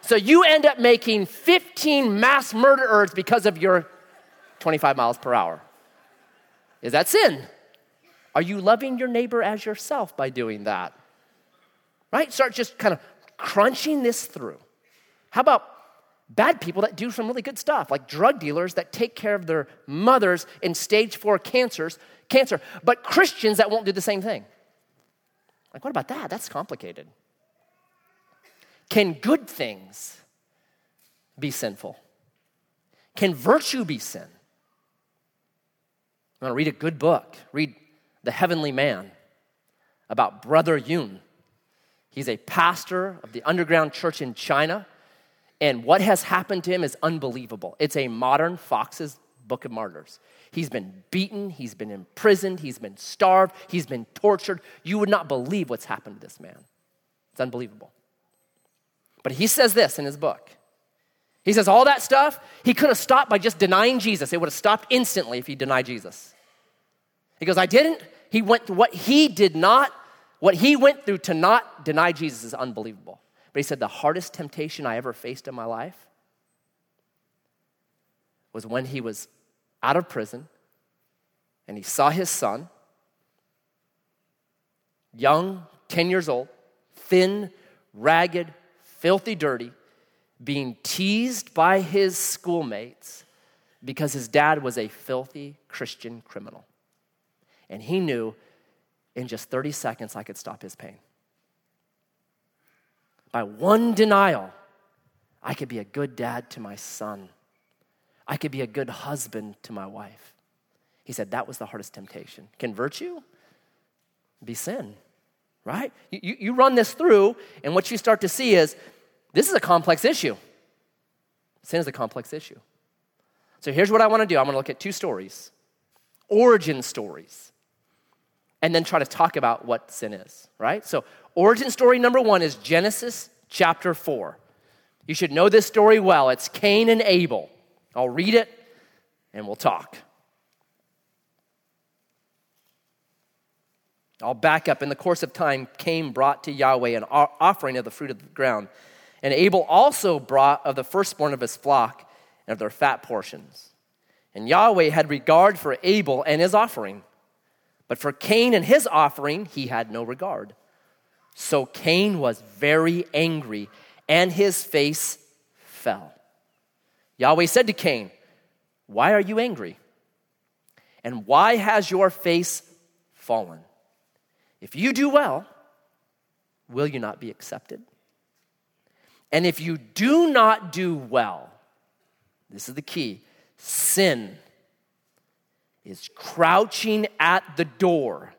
So 0.00 0.16
you 0.16 0.44
end 0.44 0.64
up 0.64 0.78
making 0.78 1.26
15 1.26 2.18
mass 2.18 2.54
murderers 2.54 3.12
because 3.12 3.44
of 3.44 3.58
your 3.58 3.86
25 4.60 4.96
miles 4.96 5.18
per 5.18 5.34
hour. 5.34 5.60
Is 6.80 6.92
that 6.92 7.08
sin? 7.08 7.42
Are 8.36 8.42
you 8.42 8.60
loving 8.60 8.98
your 8.98 9.08
neighbor 9.08 9.42
as 9.42 9.64
yourself 9.64 10.14
by 10.14 10.28
doing 10.28 10.64
that? 10.64 10.92
Right? 12.12 12.30
Start 12.30 12.52
just 12.52 12.76
kind 12.76 12.92
of 12.92 13.00
crunching 13.38 14.02
this 14.02 14.26
through. 14.26 14.58
How 15.30 15.40
about 15.40 15.64
bad 16.28 16.60
people 16.60 16.82
that 16.82 16.96
do 16.96 17.10
some 17.10 17.28
really 17.28 17.40
good 17.40 17.58
stuff, 17.58 17.90
like 17.90 18.06
drug 18.06 18.38
dealers 18.38 18.74
that 18.74 18.92
take 18.92 19.14
care 19.14 19.34
of 19.34 19.46
their 19.46 19.68
mothers 19.86 20.44
in 20.60 20.74
stage 20.74 21.16
four 21.16 21.38
cancers, 21.38 21.98
cancer, 22.28 22.60
but 22.84 23.02
Christians 23.02 23.56
that 23.56 23.70
won't 23.70 23.86
do 23.86 23.92
the 23.92 24.02
same 24.02 24.20
thing? 24.20 24.44
Like, 25.72 25.82
what 25.82 25.90
about 25.90 26.08
that? 26.08 26.28
That's 26.28 26.50
complicated. 26.50 27.06
Can 28.90 29.14
good 29.14 29.48
things 29.48 30.20
be 31.38 31.50
sinful? 31.50 31.96
Can 33.16 33.34
virtue 33.34 33.86
be 33.86 33.98
sin? 33.98 34.28
I'm 36.42 36.48
going 36.48 36.50
to 36.50 36.54
read 36.54 36.68
a 36.68 36.72
good 36.72 36.98
book. 36.98 37.34
Read 37.52 37.74
The 38.26 38.32
Heavenly 38.32 38.72
Man 38.72 39.12
about 40.10 40.42
Brother 40.42 40.76
Yun. 40.76 41.20
He's 42.10 42.28
a 42.28 42.36
pastor 42.36 43.20
of 43.22 43.30
the 43.30 43.40
underground 43.44 43.92
church 43.92 44.20
in 44.20 44.34
China, 44.34 44.84
and 45.60 45.84
what 45.84 46.00
has 46.00 46.24
happened 46.24 46.64
to 46.64 46.72
him 46.72 46.82
is 46.82 46.96
unbelievable. 47.04 47.76
It's 47.78 47.96
a 47.96 48.08
modern 48.08 48.56
Fox's 48.56 49.20
Book 49.46 49.64
of 49.64 49.70
Martyrs. 49.70 50.18
He's 50.50 50.68
been 50.68 51.04
beaten, 51.12 51.50
he's 51.50 51.76
been 51.76 51.92
imprisoned, 51.92 52.58
he's 52.58 52.80
been 52.80 52.96
starved, 52.96 53.54
he's 53.68 53.86
been 53.86 54.06
tortured. 54.06 54.60
You 54.82 54.98
would 54.98 55.08
not 55.08 55.28
believe 55.28 55.70
what's 55.70 55.84
happened 55.84 56.16
to 56.16 56.20
this 56.20 56.40
man. 56.40 56.58
It's 57.30 57.40
unbelievable. 57.40 57.92
But 59.22 59.34
he 59.34 59.46
says 59.46 59.72
this 59.72 60.00
in 60.00 60.04
his 60.04 60.16
book. 60.16 60.50
He 61.44 61.52
says 61.52 61.68
all 61.68 61.84
that 61.84 62.02
stuff, 62.02 62.40
he 62.64 62.74
could 62.74 62.88
have 62.88 62.98
stopped 62.98 63.30
by 63.30 63.38
just 63.38 63.60
denying 63.60 64.00
Jesus. 64.00 64.32
It 64.32 64.40
would 64.40 64.48
have 64.48 64.52
stopped 64.52 64.88
instantly 64.90 65.38
if 65.38 65.46
he 65.46 65.54
denied 65.54 65.86
Jesus. 65.86 66.34
He 67.38 67.46
goes, 67.46 67.56
I 67.56 67.66
didn't. 67.66 68.02
He 68.30 68.42
went 68.42 68.66
through 68.66 68.76
what 68.76 68.94
he 68.94 69.28
did 69.28 69.54
not 69.56 69.92
what 70.38 70.54
he 70.54 70.76
went 70.76 71.06
through 71.06 71.18
to 71.18 71.34
not 71.34 71.84
deny 71.84 72.12
Jesus 72.12 72.44
is 72.44 72.54
unbelievable. 72.54 73.20
But 73.52 73.60
he 73.60 73.62
said, 73.62 73.80
the 73.80 73.88
hardest 73.88 74.34
temptation 74.34 74.86
I 74.86 74.96
ever 74.96 75.12
faced 75.12 75.48
in 75.48 75.54
my 75.54 75.64
life 75.64 76.06
was 78.52 78.66
when 78.66 78.84
he 78.84 79.00
was 79.00 79.28
out 79.82 79.96
of 79.96 80.08
prison 80.08 80.48
and 81.66 81.76
he 81.76 81.82
saw 81.82 82.10
his 82.10 82.30
son, 82.30 82.68
young, 85.14 85.66
10 85.88 86.10
years 86.10 86.28
old, 86.28 86.48
thin, 86.94 87.50
ragged, 87.94 88.52
filthy, 88.82 89.34
dirty, 89.34 89.72
being 90.42 90.76
teased 90.82 91.54
by 91.54 91.80
his 91.80 92.16
schoolmates 92.18 93.24
because 93.82 94.12
his 94.12 94.28
dad 94.28 94.62
was 94.62 94.76
a 94.76 94.88
filthy 94.88 95.56
Christian 95.68 96.22
criminal. 96.26 96.65
And 97.68 97.82
he 97.82 98.00
knew 98.00 98.34
in 99.14 99.28
just 99.28 99.50
30 99.50 99.72
seconds, 99.72 100.14
I 100.14 100.22
could 100.22 100.36
stop 100.36 100.62
his 100.62 100.76
pain. 100.76 100.96
By 103.32 103.42
one 103.42 103.94
denial, 103.94 104.52
I 105.42 105.54
could 105.54 105.68
be 105.68 105.78
a 105.78 105.84
good 105.84 106.16
dad 106.16 106.50
to 106.50 106.60
my 106.60 106.76
son. 106.76 107.30
I 108.28 108.36
could 108.36 108.50
be 108.50 108.60
a 108.60 108.66
good 108.66 108.90
husband 108.90 109.56
to 109.64 109.72
my 109.72 109.86
wife. 109.86 110.34
He 111.04 111.12
said 111.12 111.30
that 111.30 111.48
was 111.48 111.58
the 111.58 111.66
hardest 111.66 111.94
temptation. 111.94 112.48
Can 112.58 112.74
virtue 112.74 113.20
be 114.44 114.54
sin? 114.54 114.94
Right? 115.64 115.92
You, 116.10 116.36
you 116.38 116.54
run 116.54 116.74
this 116.74 116.92
through, 116.92 117.36
and 117.64 117.74
what 117.74 117.90
you 117.90 117.96
start 117.96 118.20
to 118.20 118.28
see 118.28 118.54
is 118.54 118.76
this 119.32 119.48
is 119.48 119.54
a 119.54 119.60
complex 119.60 120.04
issue. 120.04 120.36
Sin 121.62 121.80
is 121.80 121.86
a 121.86 121.92
complex 121.92 122.32
issue. 122.32 122.58
So 123.60 123.72
here's 123.72 123.90
what 123.90 124.00
I 124.00 124.06
want 124.06 124.20
to 124.20 124.26
do 124.26 124.38
I'm 124.38 124.44
going 124.44 124.52
to 124.52 124.58
look 124.58 124.70
at 124.70 124.78
two 124.78 124.92
stories, 124.92 125.50
origin 126.28 126.82
stories 126.82 127.52
and 128.66 128.74
then 128.74 128.82
try 128.82 128.98
to 128.98 129.04
talk 129.04 129.36
about 129.36 129.64
what 129.64 129.92
sin 129.92 130.12
is, 130.12 130.48
right? 130.58 130.84
So, 130.84 131.04
origin 131.36 131.70
story 131.70 132.00
number 132.00 132.20
one 132.20 132.42
is 132.42 132.56
Genesis 132.56 133.30
chapter 133.48 133.94
4. 133.94 134.36
You 135.06 135.14
should 135.14 135.30
know 135.30 135.48
this 135.48 135.66
story 135.66 136.00
well. 136.00 136.30
It's 136.30 136.48
Cain 136.48 136.88
and 136.88 137.00
Abel. 137.02 137.48
I'll 137.94 138.08
read 138.08 138.34
it 138.34 138.50
and 139.32 139.46
we'll 139.46 139.54
talk. 139.54 139.98
I'll 144.20 144.34
back 144.34 144.68
up. 144.68 144.82
In 144.82 144.88
the 144.88 144.96
course 144.96 145.22
of 145.22 145.32
time, 145.32 145.68
Cain 145.78 146.10
brought 146.10 146.42
to 146.42 146.50
Yahweh 146.50 146.96
an 146.96 147.04
offering 147.04 147.76
of 147.76 147.84
the 147.84 147.92
fruit 147.92 148.10
of 148.10 148.18
the 148.18 148.24
ground. 148.30 148.66
And 149.22 149.32
Abel 149.32 149.62
also 149.68 150.18
brought 150.18 150.66
of 150.66 150.74
the 150.74 150.82
firstborn 150.82 151.32
of 151.32 151.40
his 151.40 151.56
flock 151.56 152.10
and 152.48 152.52
of 152.52 152.58
their 152.58 152.70
fat 152.70 153.04
portions. 153.04 153.70
And 154.34 154.48
Yahweh 154.48 154.88
had 154.88 155.08
regard 155.08 155.56
for 155.56 155.78
Abel 155.84 156.24
and 156.26 156.40
his 156.42 156.52
offering 156.52 157.04
but 157.88 157.98
for 157.98 158.12
Cain 158.12 158.54
and 158.54 158.64
his 158.64 158.86
offering, 158.86 159.46
he 159.46 159.68
had 159.68 159.90
no 159.90 160.02
regard. 160.02 160.54
So 161.34 161.66
Cain 161.66 162.18
was 162.18 162.40
very 162.58 163.04
angry, 163.14 163.68
and 164.08 164.32
his 164.32 164.64
face 164.64 165.18
fell. 165.64 166.12
Yahweh 167.18 167.46
said 167.46 167.66
to 167.68 167.72
Cain, 167.72 168.10
Why 168.86 169.12
are 169.12 169.20
you 169.20 169.38
angry? 169.38 169.78
And 171.04 171.26
why 171.26 171.56
has 171.56 171.90
your 171.90 172.10
face 172.10 172.62
fallen? 173.14 173.60
If 174.60 174.74
you 174.74 174.92
do 174.92 175.08
well, 175.08 175.46
will 176.68 176.86
you 176.86 176.98
not 176.98 177.20
be 177.20 177.30
accepted? 177.30 177.82
And 179.30 179.46
if 179.46 179.60
you 179.60 179.76
do 179.76 180.32
not 180.32 180.72
do 180.72 180.94
well, 180.94 181.50
this 182.50 182.68
is 182.68 182.74
the 182.74 182.82
key 182.82 183.22
sin 183.56 184.38
is 185.86 186.10
crouching 186.16 187.06
at 187.20 187.44
the 187.56 187.64
door. 187.64 188.34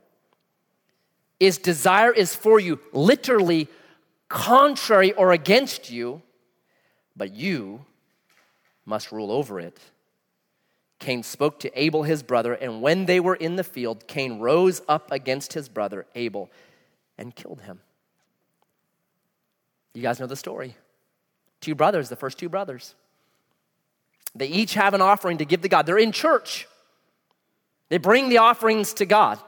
His 1.39 1.57
desire 1.57 2.11
is 2.11 2.35
for 2.35 2.59
you, 2.59 2.79
literally 2.91 3.69
contrary 4.27 5.13
or 5.13 5.31
against 5.31 5.89
you, 5.89 6.21
but 7.15 7.33
you 7.33 7.85
must 8.85 9.11
rule 9.11 9.31
over 9.31 9.59
it. 9.59 9.79
Cain 10.99 11.23
spoke 11.23 11.59
to 11.61 11.79
Abel, 11.79 12.03
his 12.03 12.21
brother, 12.21 12.53
and 12.53 12.81
when 12.81 13.05
they 13.05 13.19
were 13.19 13.35
in 13.35 13.55
the 13.55 13.63
field, 13.63 14.07
Cain 14.07 14.39
rose 14.39 14.81
up 14.89 15.11
against 15.11 15.53
his 15.53 15.69
brother 15.69 16.05
Abel 16.15 16.49
and 17.17 17.33
killed 17.33 17.61
him. 17.61 17.79
You 19.93 20.01
guys 20.01 20.19
know 20.19 20.27
the 20.27 20.35
story. 20.35 20.75
Two 21.61 21.75
brothers, 21.75 22.09
the 22.09 22.15
first 22.15 22.37
two 22.37 22.49
brothers. 22.49 22.93
They 24.35 24.47
each 24.47 24.73
have 24.73 24.93
an 24.93 25.01
offering 25.01 25.37
to 25.37 25.45
give 25.45 25.61
to 25.61 25.69
God. 25.69 25.85
They're 25.85 25.97
in 25.97 26.11
church. 26.11 26.67
They 27.89 27.98
bring 27.98 28.29
the 28.29 28.39
offerings 28.39 28.94
to 28.96 29.06
God. 29.06 29.39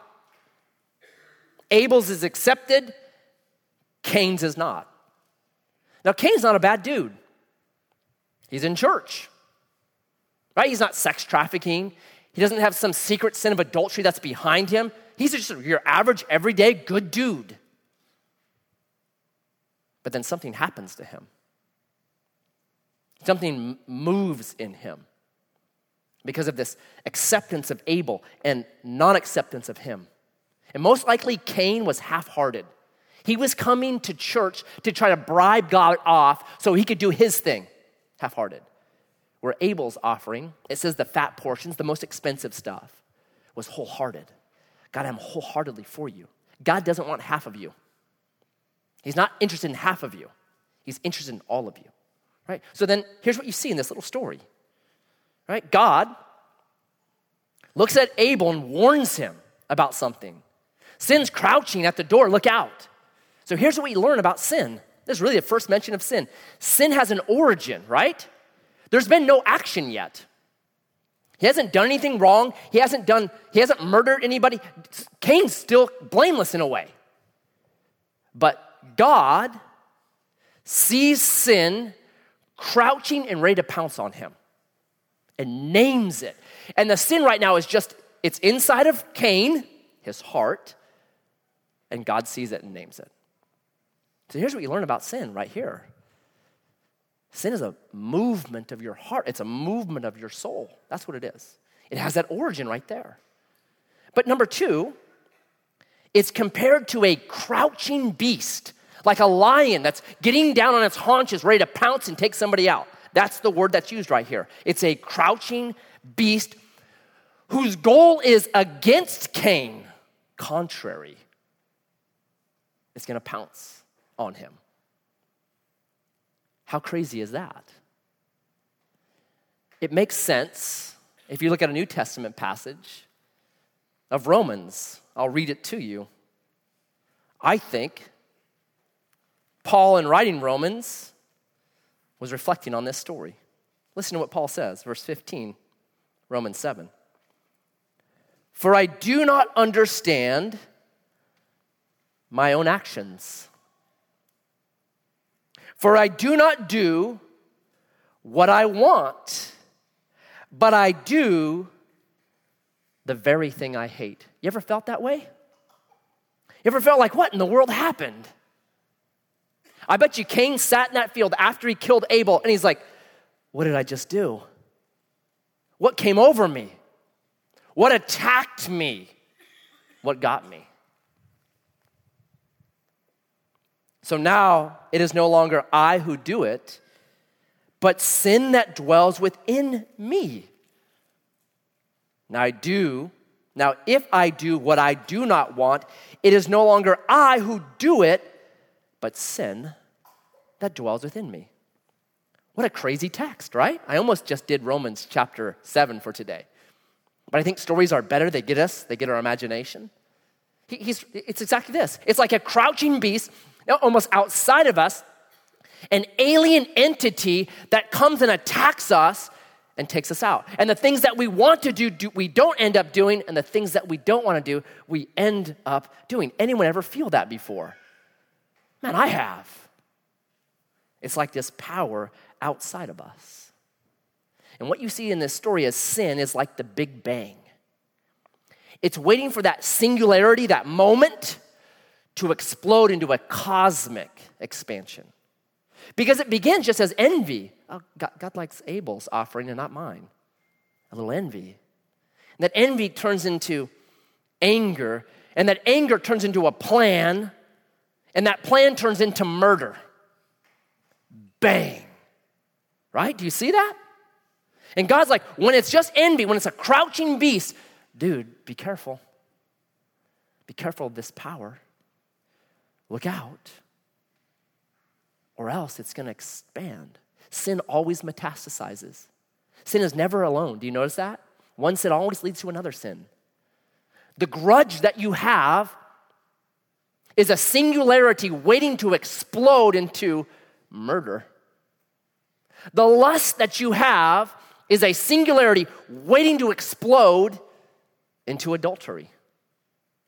Abel's 1.72 2.10
is 2.10 2.24
accepted, 2.24 2.94
Cain's 4.02 4.44
is 4.44 4.58
not. 4.58 4.90
Now, 6.04 6.14
Cain's 6.14 6.44
not 6.44 6.56
a 6.56 6.60
bad 6.60 6.82
dude. 6.82 7.16
He's 8.50 8.64
in 8.64 8.76
church, 8.76 9.30
right? 10.56 10.70
He's 10.70 10.80
not 10.80 10.96
sex 10.96 11.24
trafficking. 11.24 11.94
He 12.34 12.42
doesn't 12.42 12.60
have 12.60 12.74
some 12.74 12.94
secret 12.94 13.36
sin 13.36 13.52
of 13.52 13.60
adultery 13.60 14.04
that's 14.04 14.20
behind 14.20 14.70
him. 14.70 14.92
He's 15.18 15.34
just 15.34 15.50
your 15.50 15.82
average, 15.86 16.26
everyday 16.30 16.74
good 16.74 17.12
dude. 17.12 17.58
But 20.02 20.14
then 20.14 20.24
something 20.24 20.54
happens 20.54 20.96
to 20.96 21.04
him. 21.04 21.28
Something 23.26 23.78
moves 23.86 24.56
in 24.58 24.74
him 24.74 25.06
because 26.26 26.48
of 26.48 26.56
this 26.56 26.78
acceptance 27.06 27.72
of 27.72 27.82
Abel 27.88 28.24
and 28.44 28.66
non 28.84 29.16
acceptance 29.16 29.70
of 29.70 29.80
him. 29.80 30.08
And 30.74 30.84
most 30.84 31.08
likely, 31.08 31.38
Cain 31.38 31.86
was 31.86 32.00
half 32.00 32.28
hearted. 32.28 32.66
He 33.24 33.36
was 33.36 33.54
coming 33.54 34.00
to 34.02 34.14
church 34.14 34.64
to 34.84 34.92
try 34.92 35.10
to 35.10 35.18
bribe 35.18 35.70
God 35.70 35.98
off 36.06 36.62
so 36.62 36.74
he 36.74 36.84
could 36.84 36.98
do 36.98 37.10
his 37.10 37.40
thing, 37.40 37.68
half 38.18 38.34
hearted. 38.34 38.62
Where 39.42 39.56
Abel's 39.62 39.98
offering, 40.04 40.54
it 40.70 40.78
says 40.78 40.96
the 40.96 41.06
fat 41.06 41.38
portions, 41.38 41.78
the 41.78 41.84
most 41.84 42.04
expensive 42.04 42.54
stuff, 42.54 43.04
was 43.56 43.68
wholehearted. 43.68 44.26
God, 44.92 45.06
I'm 45.06 45.16
wholeheartedly 45.16 45.84
for 45.84 46.10
you. 46.10 46.28
God 46.64 46.84
doesn't 46.84 47.08
want 47.08 47.22
half 47.22 47.46
of 47.46 47.56
you. 47.56 47.74
He's 49.04 49.16
not 49.16 49.32
interested 49.40 49.70
in 49.70 49.76
half 49.76 50.04
of 50.04 50.14
you, 50.14 50.30
He's 50.84 51.00
interested 51.04 51.36
in 51.36 51.42
all 51.48 51.68
of 51.68 51.78
you. 51.78 51.86
Right? 52.48 52.62
So 52.74 52.88
then 52.88 53.04
here's 53.22 53.38
what 53.38 53.46
you 53.46 53.52
see 53.52 53.70
in 53.70 53.78
this 53.78 53.92
little 53.92 54.02
story 54.02 54.40
Right? 55.50 55.70
God 55.72 56.08
looks 57.74 57.98
at 57.98 58.12
Abel 58.20 58.52
and 58.52 58.70
warns 58.70 59.16
him 59.16 59.36
about 59.68 59.96
something. 59.96 60.44
Sin's 61.00 61.32
crouching 61.32 61.88
at 61.88 61.98
the 61.98 62.04
door, 62.04 62.30
look 62.30 62.46
out. 62.46 62.88
So 63.46 63.56
here's 63.56 63.76
what 63.76 63.86
we 63.86 63.96
learn 63.96 64.20
about 64.20 64.40
sin. 64.40 64.80
This 65.06 65.18
is 65.18 65.22
really 65.24 65.38
the 65.38 65.42
first 65.42 65.68
mention 65.68 65.96
of 65.96 66.04
sin. 66.04 66.28
Sin 66.60 66.92
has 66.92 67.10
an 67.10 67.20
origin, 67.28 67.82
right? 67.88 68.28
There's 68.92 69.08
been 69.08 69.26
no 69.26 69.42
action 69.44 69.90
yet. 69.90 70.24
He 71.40 71.48
hasn't 71.48 71.74
done 71.74 71.86
anything 71.86 72.20
wrong. 72.20 72.54
He 72.72 72.78
hasn't 72.78 73.08
done, 73.08 73.32
he 73.52 73.60
hasn't 73.60 73.84
murdered 73.84 74.24
anybody. 74.24 74.60
Cain's 75.20 75.56
still 75.56 75.90
blameless 76.12 76.54
in 76.54 76.62
a 76.62 76.68
way. 76.68 76.90
But 78.36 78.64
God 78.98 79.52
sees 80.64 81.24
sin 81.24 81.96
crouching 82.56 83.28
and 83.28 83.42
ready 83.42 83.56
to 83.56 83.64
pounce 83.64 83.98
on 83.98 84.12
him 84.12 84.34
and 85.40 85.74
names 85.74 86.22
it. 86.22 86.38
And 86.78 86.92
the 86.92 86.98
sin 86.98 87.24
right 87.24 87.42
now 87.42 87.56
is 87.56 87.66
just, 87.66 87.96
it's 88.22 88.38
inside 88.40 88.86
of 88.86 89.14
Cain, 89.14 89.64
his 90.02 90.22
heart, 90.22 90.76
and 91.90 92.06
God 92.06 92.28
sees 92.28 92.52
it 92.52 92.62
and 92.62 92.74
names 92.74 93.00
it. 93.00 93.10
So 94.30 94.38
here's 94.38 94.54
what 94.54 94.62
you 94.62 94.70
learn 94.70 94.84
about 94.84 95.04
sin 95.04 95.34
right 95.34 95.50
here 95.50 95.86
sin 97.32 97.54
is 97.54 97.62
a 97.62 97.76
movement 97.94 98.72
of 98.72 98.82
your 98.82 98.96
heart, 98.96 99.26
it's 99.28 99.40
a 99.40 99.46
movement 99.46 100.06
of 100.06 100.18
your 100.18 100.30
soul. 100.30 100.80
That's 100.90 101.08
what 101.08 101.16
it 101.16 101.24
is. 101.24 101.58
It 101.90 101.98
has 101.98 102.16
that 102.16 102.26
origin 102.30 102.68
right 102.68 102.88
there. 102.88 103.18
But 104.14 104.28
number 104.28 104.46
two, 104.46 104.94
it's 106.14 106.32
compared 106.32 106.88
to 106.90 107.06
a 107.06 107.16
crouching 107.16 108.12
beast, 108.12 108.74
like 109.06 109.20
a 109.20 109.26
lion 109.26 109.84
that's 109.84 110.02
getting 110.22 110.54
down 110.54 110.74
on 110.74 110.84
its 110.84 110.96
haunches, 110.96 111.44
ready 111.44 111.60
to 111.60 111.68
pounce 111.68 112.08
and 112.08 112.18
take 112.18 112.34
somebody 112.34 112.68
out. 112.68 112.88
That's 113.14 113.40
the 113.40 113.50
word 113.50 113.72
that's 113.72 113.92
used 113.92 114.12
right 114.12 114.28
here. 114.28 114.48
It's 114.66 114.84
a 114.84 114.96
crouching 114.96 115.76
beast 116.16 116.56
whose 117.50 117.76
goal 117.76 118.22
is 118.24 118.50
against 118.54 119.34
Cain, 119.34 119.84
contrary. 120.38 121.18
It's 122.96 123.06
going 123.06 123.16
to 123.16 123.22
pounce 123.22 123.82
on 124.18 124.34
him. 124.34 124.54
How 126.66 126.80
crazy 126.80 127.22
is 127.22 127.32
that? 127.32 127.64
It 129.82 129.92
makes 129.92 130.16
sense 130.16 130.96
if 131.28 131.42
you 131.42 131.50
look 131.50 131.62
at 131.62 131.70
a 131.70 131.74
New 131.74 131.86
Testament 131.86 132.36
passage 132.36 133.08
of 134.12 134.28
Romans. 134.28 135.02
I'll 135.16 135.30
read 135.30 135.50
it 135.50 135.64
to 135.66 135.80
you. 135.80 136.08
I 137.42 137.58
think 137.58 138.12
Paul, 139.64 139.98
in 139.98 140.08
writing 140.08 140.42
Romans, 140.42 141.14
was 142.20 142.32
reflecting 142.32 142.74
on 142.74 142.84
this 142.84 142.98
story. 142.98 143.36
Listen 143.96 144.16
to 144.16 144.20
what 144.20 144.32
Paul 144.32 144.48
says, 144.48 144.84
verse 144.84 145.04
15, 145.04 145.56
Romans 146.28 146.58
7. 146.58 146.90
For 148.54 148.76
I 148.76 148.86
do 148.86 149.26
not 149.26 149.48
understand 149.56 150.60
my 152.30 152.54
own 152.54 152.68
actions. 152.68 153.48
For 155.76 155.96
I 155.96 156.08
do 156.10 156.36
not 156.36 156.68
do 156.68 157.20
what 158.22 158.50
I 158.50 158.66
want, 158.66 159.54
but 160.52 160.74
I 160.74 160.92
do 160.92 161.70
the 163.06 163.16
very 163.16 163.50
thing 163.50 163.76
I 163.76 163.88
hate. 163.88 164.28
You 164.42 164.48
ever 164.48 164.62
felt 164.62 164.88
that 164.88 165.02
way? 165.02 165.28
You 166.64 166.66
ever 166.66 166.82
felt 166.82 167.00
like, 167.00 167.16
what 167.16 167.32
in 167.32 167.40
the 167.40 167.46
world 167.46 167.70
happened? 167.70 168.28
I 169.90 169.98
bet 169.98 170.20
you 170.20 170.24
Cain 170.24 170.60
sat 170.60 170.90
in 170.90 170.94
that 170.94 171.16
field 171.16 171.34
after 171.40 171.68
he 171.68 171.74
killed 171.74 172.06
Abel 172.12 172.40
and 172.42 172.52
he's 172.52 172.64
like, 172.64 172.80
What 173.52 173.64
did 173.64 173.76
I 173.76 173.82
just 173.82 174.08
do? 174.08 174.42
What 175.80 175.98
came 175.98 176.20
over 176.20 176.48
me? 176.48 176.72
What 177.74 177.92
attacked 177.92 178.70
me? 178.70 179.10
What 180.04 180.20
got 180.20 180.48
me? 180.48 180.68
So 184.04 184.16
now 184.16 184.80
it 184.92 185.02
is 185.02 185.14
no 185.14 185.28
longer 185.28 185.66
I 185.74 186.00
who 186.00 186.18
do 186.18 186.44
it, 186.44 186.80
but 187.80 188.00
sin 188.00 188.52
that 188.52 188.76
dwells 188.76 189.20
within 189.20 189.86
me. 189.98 190.46
Now 192.30 192.42
I 192.42 192.52
do, 192.52 193.12
now 193.56 193.76
if 193.88 194.08
I 194.14 194.30
do 194.30 194.58
what 194.58 194.78
I 194.78 194.94
do 194.94 195.26
not 195.26 195.56
want, 195.56 195.86
it 196.22 196.34
is 196.34 196.48
no 196.48 196.66
longer 196.66 197.00
I 197.08 197.40
who 197.40 197.64
do 197.78 198.04
it, 198.04 198.24
but 199.00 199.16
sin 199.16 199.74
that 200.60 200.74
dwells 200.76 201.04
within 201.04 201.32
me. 201.32 201.50
What 202.54 202.66
a 202.66 202.70
crazy 202.70 203.10
text, 203.10 203.56
right? 203.56 203.82
I 203.88 203.98
almost 203.98 204.26
just 204.26 204.46
did 204.46 204.64
Romans 204.64 205.08
chapter 205.10 205.58
7 205.62 206.00
for 206.00 206.12
today. 206.12 206.46
But 207.32 207.40
I 207.40 207.44
think 207.44 207.58
stories 207.58 207.94
are 207.94 208.02
better. 208.02 208.30
They 208.30 208.42
get 208.42 208.58
us, 208.58 208.84
they 208.84 208.96
get 208.96 209.10
our 209.10 209.18
imagination. 209.18 209.90
He, 210.68 210.78
he's, 210.78 211.06
it's 211.14 211.42
exactly 211.42 211.74
this 211.74 212.00
it's 212.06 212.20
like 212.20 212.34
a 212.34 212.40
crouching 212.40 213.00
beast, 213.00 213.32
almost 213.82 214.10
outside 214.12 214.68
of 214.68 214.78
us, 214.78 215.04
an 215.92 216.06
alien 216.18 216.68
entity 216.76 217.50
that 217.70 217.92
comes 217.92 218.22
and 218.22 218.32
attacks 218.32 218.92
us 218.92 219.30
and 219.78 219.88
takes 219.88 220.12
us 220.12 220.22
out. 220.22 220.46
And 220.58 220.70
the 220.70 220.76
things 220.76 221.02
that 221.02 221.16
we 221.16 221.28
want 221.28 221.64
to 221.64 221.72
do, 221.72 221.90
do, 221.90 222.10
we 222.10 222.28
don't 222.28 222.60
end 222.60 222.76
up 222.76 222.92
doing, 222.92 223.24
and 223.28 223.38
the 223.38 223.42
things 223.42 223.72
that 223.74 223.88
we 223.88 223.96
don't 223.96 224.26
want 224.26 224.44
to 224.44 224.52
do, 224.52 224.64
we 224.88 225.08
end 225.16 225.56
up 225.66 225.94
doing. 226.10 226.34
Anyone 226.38 226.68
ever 226.68 226.82
feel 226.82 227.10
that 227.12 227.30
before? 227.30 227.78
Man, 228.84 228.96
I 228.96 229.08
have. 229.08 229.69
It's 231.02 231.18
like 231.18 231.32
this 231.32 231.52
power 231.58 232.12
outside 232.42 232.90
of 232.90 233.00
us. 233.00 233.52
And 234.60 234.68
what 234.68 234.82
you 234.82 234.90
see 234.90 235.12
in 235.12 235.20
this 235.20 235.34
story 235.34 235.66
as 235.66 235.76
sin 235.76 236.20
is 236.20 236.36
like 236.36 236.58
the 236.58 236.64
Big 236.64 237.04
Bang. 237.04 237.38
It's 238.82 238.98
waiting 238.98 239.32
for 239.32 239.42
that 239.42 239.64
singularity, 239.64 240.48
that 240.48 240.66
moment, 240.66 241.40
to 242.16 242.32
explode 242.32 242.92
into 242.92 243.14
a 243.14 243.18
cosmic 243.18 244.22
expansion. 244.40 245.06
Because 245.96 246.20
it 246.20 246.30
begins 246.30 246.66
just 246.66 246.82
as 246.82 246.94
envy. 246.98 247.52
Oh, 247.70 247.82
God, 247.98 248.12
God 248.20 248.36
likes 248.36 248.62
Abel's 248.68 249.08
offering 249.12 249.50
and 249.50 249.58
not 249.58 249.72
mine. 249.72 250.08
A 250.92 250.96
little 250.96 251.12
envy. 251.12 251.58
And 252.38 252.44
that 252.44 252.52
envy 252.56 252.90
turns 252.90 253.26
into 253.26 253.70
anger, 254.42 255.06
and 255.36 255.48
that 255.48 255.62
anger 255.66 256.00
turns 256.00 256.24
into 256.24 256.48
a 256.48 256.52
plan, 256.52 257.32
and 258.14 258.28
that 258.28 258.44
plan 258.44 258.76
turns 258.76 259.00
into 259.00 259.24
murder 259.24 259.78
bang. 261.40 261.84
Right? 262.92 263.18
Do 263.18 263.24
you 263.24 263.32
see 263.32 263.52
that? 263.52 263.74
And 264.76 264.88
God's 264.88 265.10
like, 265.10 265.24
when 265.38 265.56
it's 265.56 265.72
just 265.72 265.92
envy, 265.96 266.26
when 266.26 266.38
it's 266.38 266.46
a 266.46 266.52
crouching 266.52 267.20
beast, 267.20 267.56
dude, 267.98 268.46
be 268.46 268.56
careful. 268.56 269.00
Be 270.48 270.54
careful 270.54 270.88
of 270.88 270.96
this 270.96 271.12
power. 271.12 271.60
Look 272.90 273.06
out. 273.06 273.52
Or 275.36 275.50
else 275.50 275.80
it's 275.80 275.94
going 275.94 276.06
to 276.06 276.12
expand. 276.12 276.98
Sin 277.30 277.60
always 277.62 278.02
metastasizes. 278.02 279.06
Sin 279.64 279.82
is 279.82 279.96
never 279.96 280.24
alone. 280.24 280.60
Do 280.60 280.66
you 280.66 280.72
notice 280.72 280.96
that? 280.96 281.20
One 281.56 281.76
sin 281.76 281.92
always 281.92 282.24
leads 282.24 282.42
to 282.42 282.50
another 282.50 282.72
sin. 282.72 283.06
The 284.18 284.26
grudge 284.26 284.82
that 284.82 285.00
you 285.00 285.14
have 285.14 285.76
is 287.16 287.30
a 287.30 287.38
singularity 287.38 288.30
waiting 288.30 288.78
to 288.78 288.94
explode 288.94 289.76
into 289.76 290.26
murder. 290.70 291.26
The 292.74 292.86
lust 292.86 293.38
that 293.38 293.60
you 293.60 293.72
have 293.72 294.34
is 294.68 294.84
a 294.84 294.94
singularity 294.94 295.68
waiting 295.90 296.38
to 296.40 296.52
explode 296.52 297.40
into 298.28 298.54
adultery. 298.54 299.10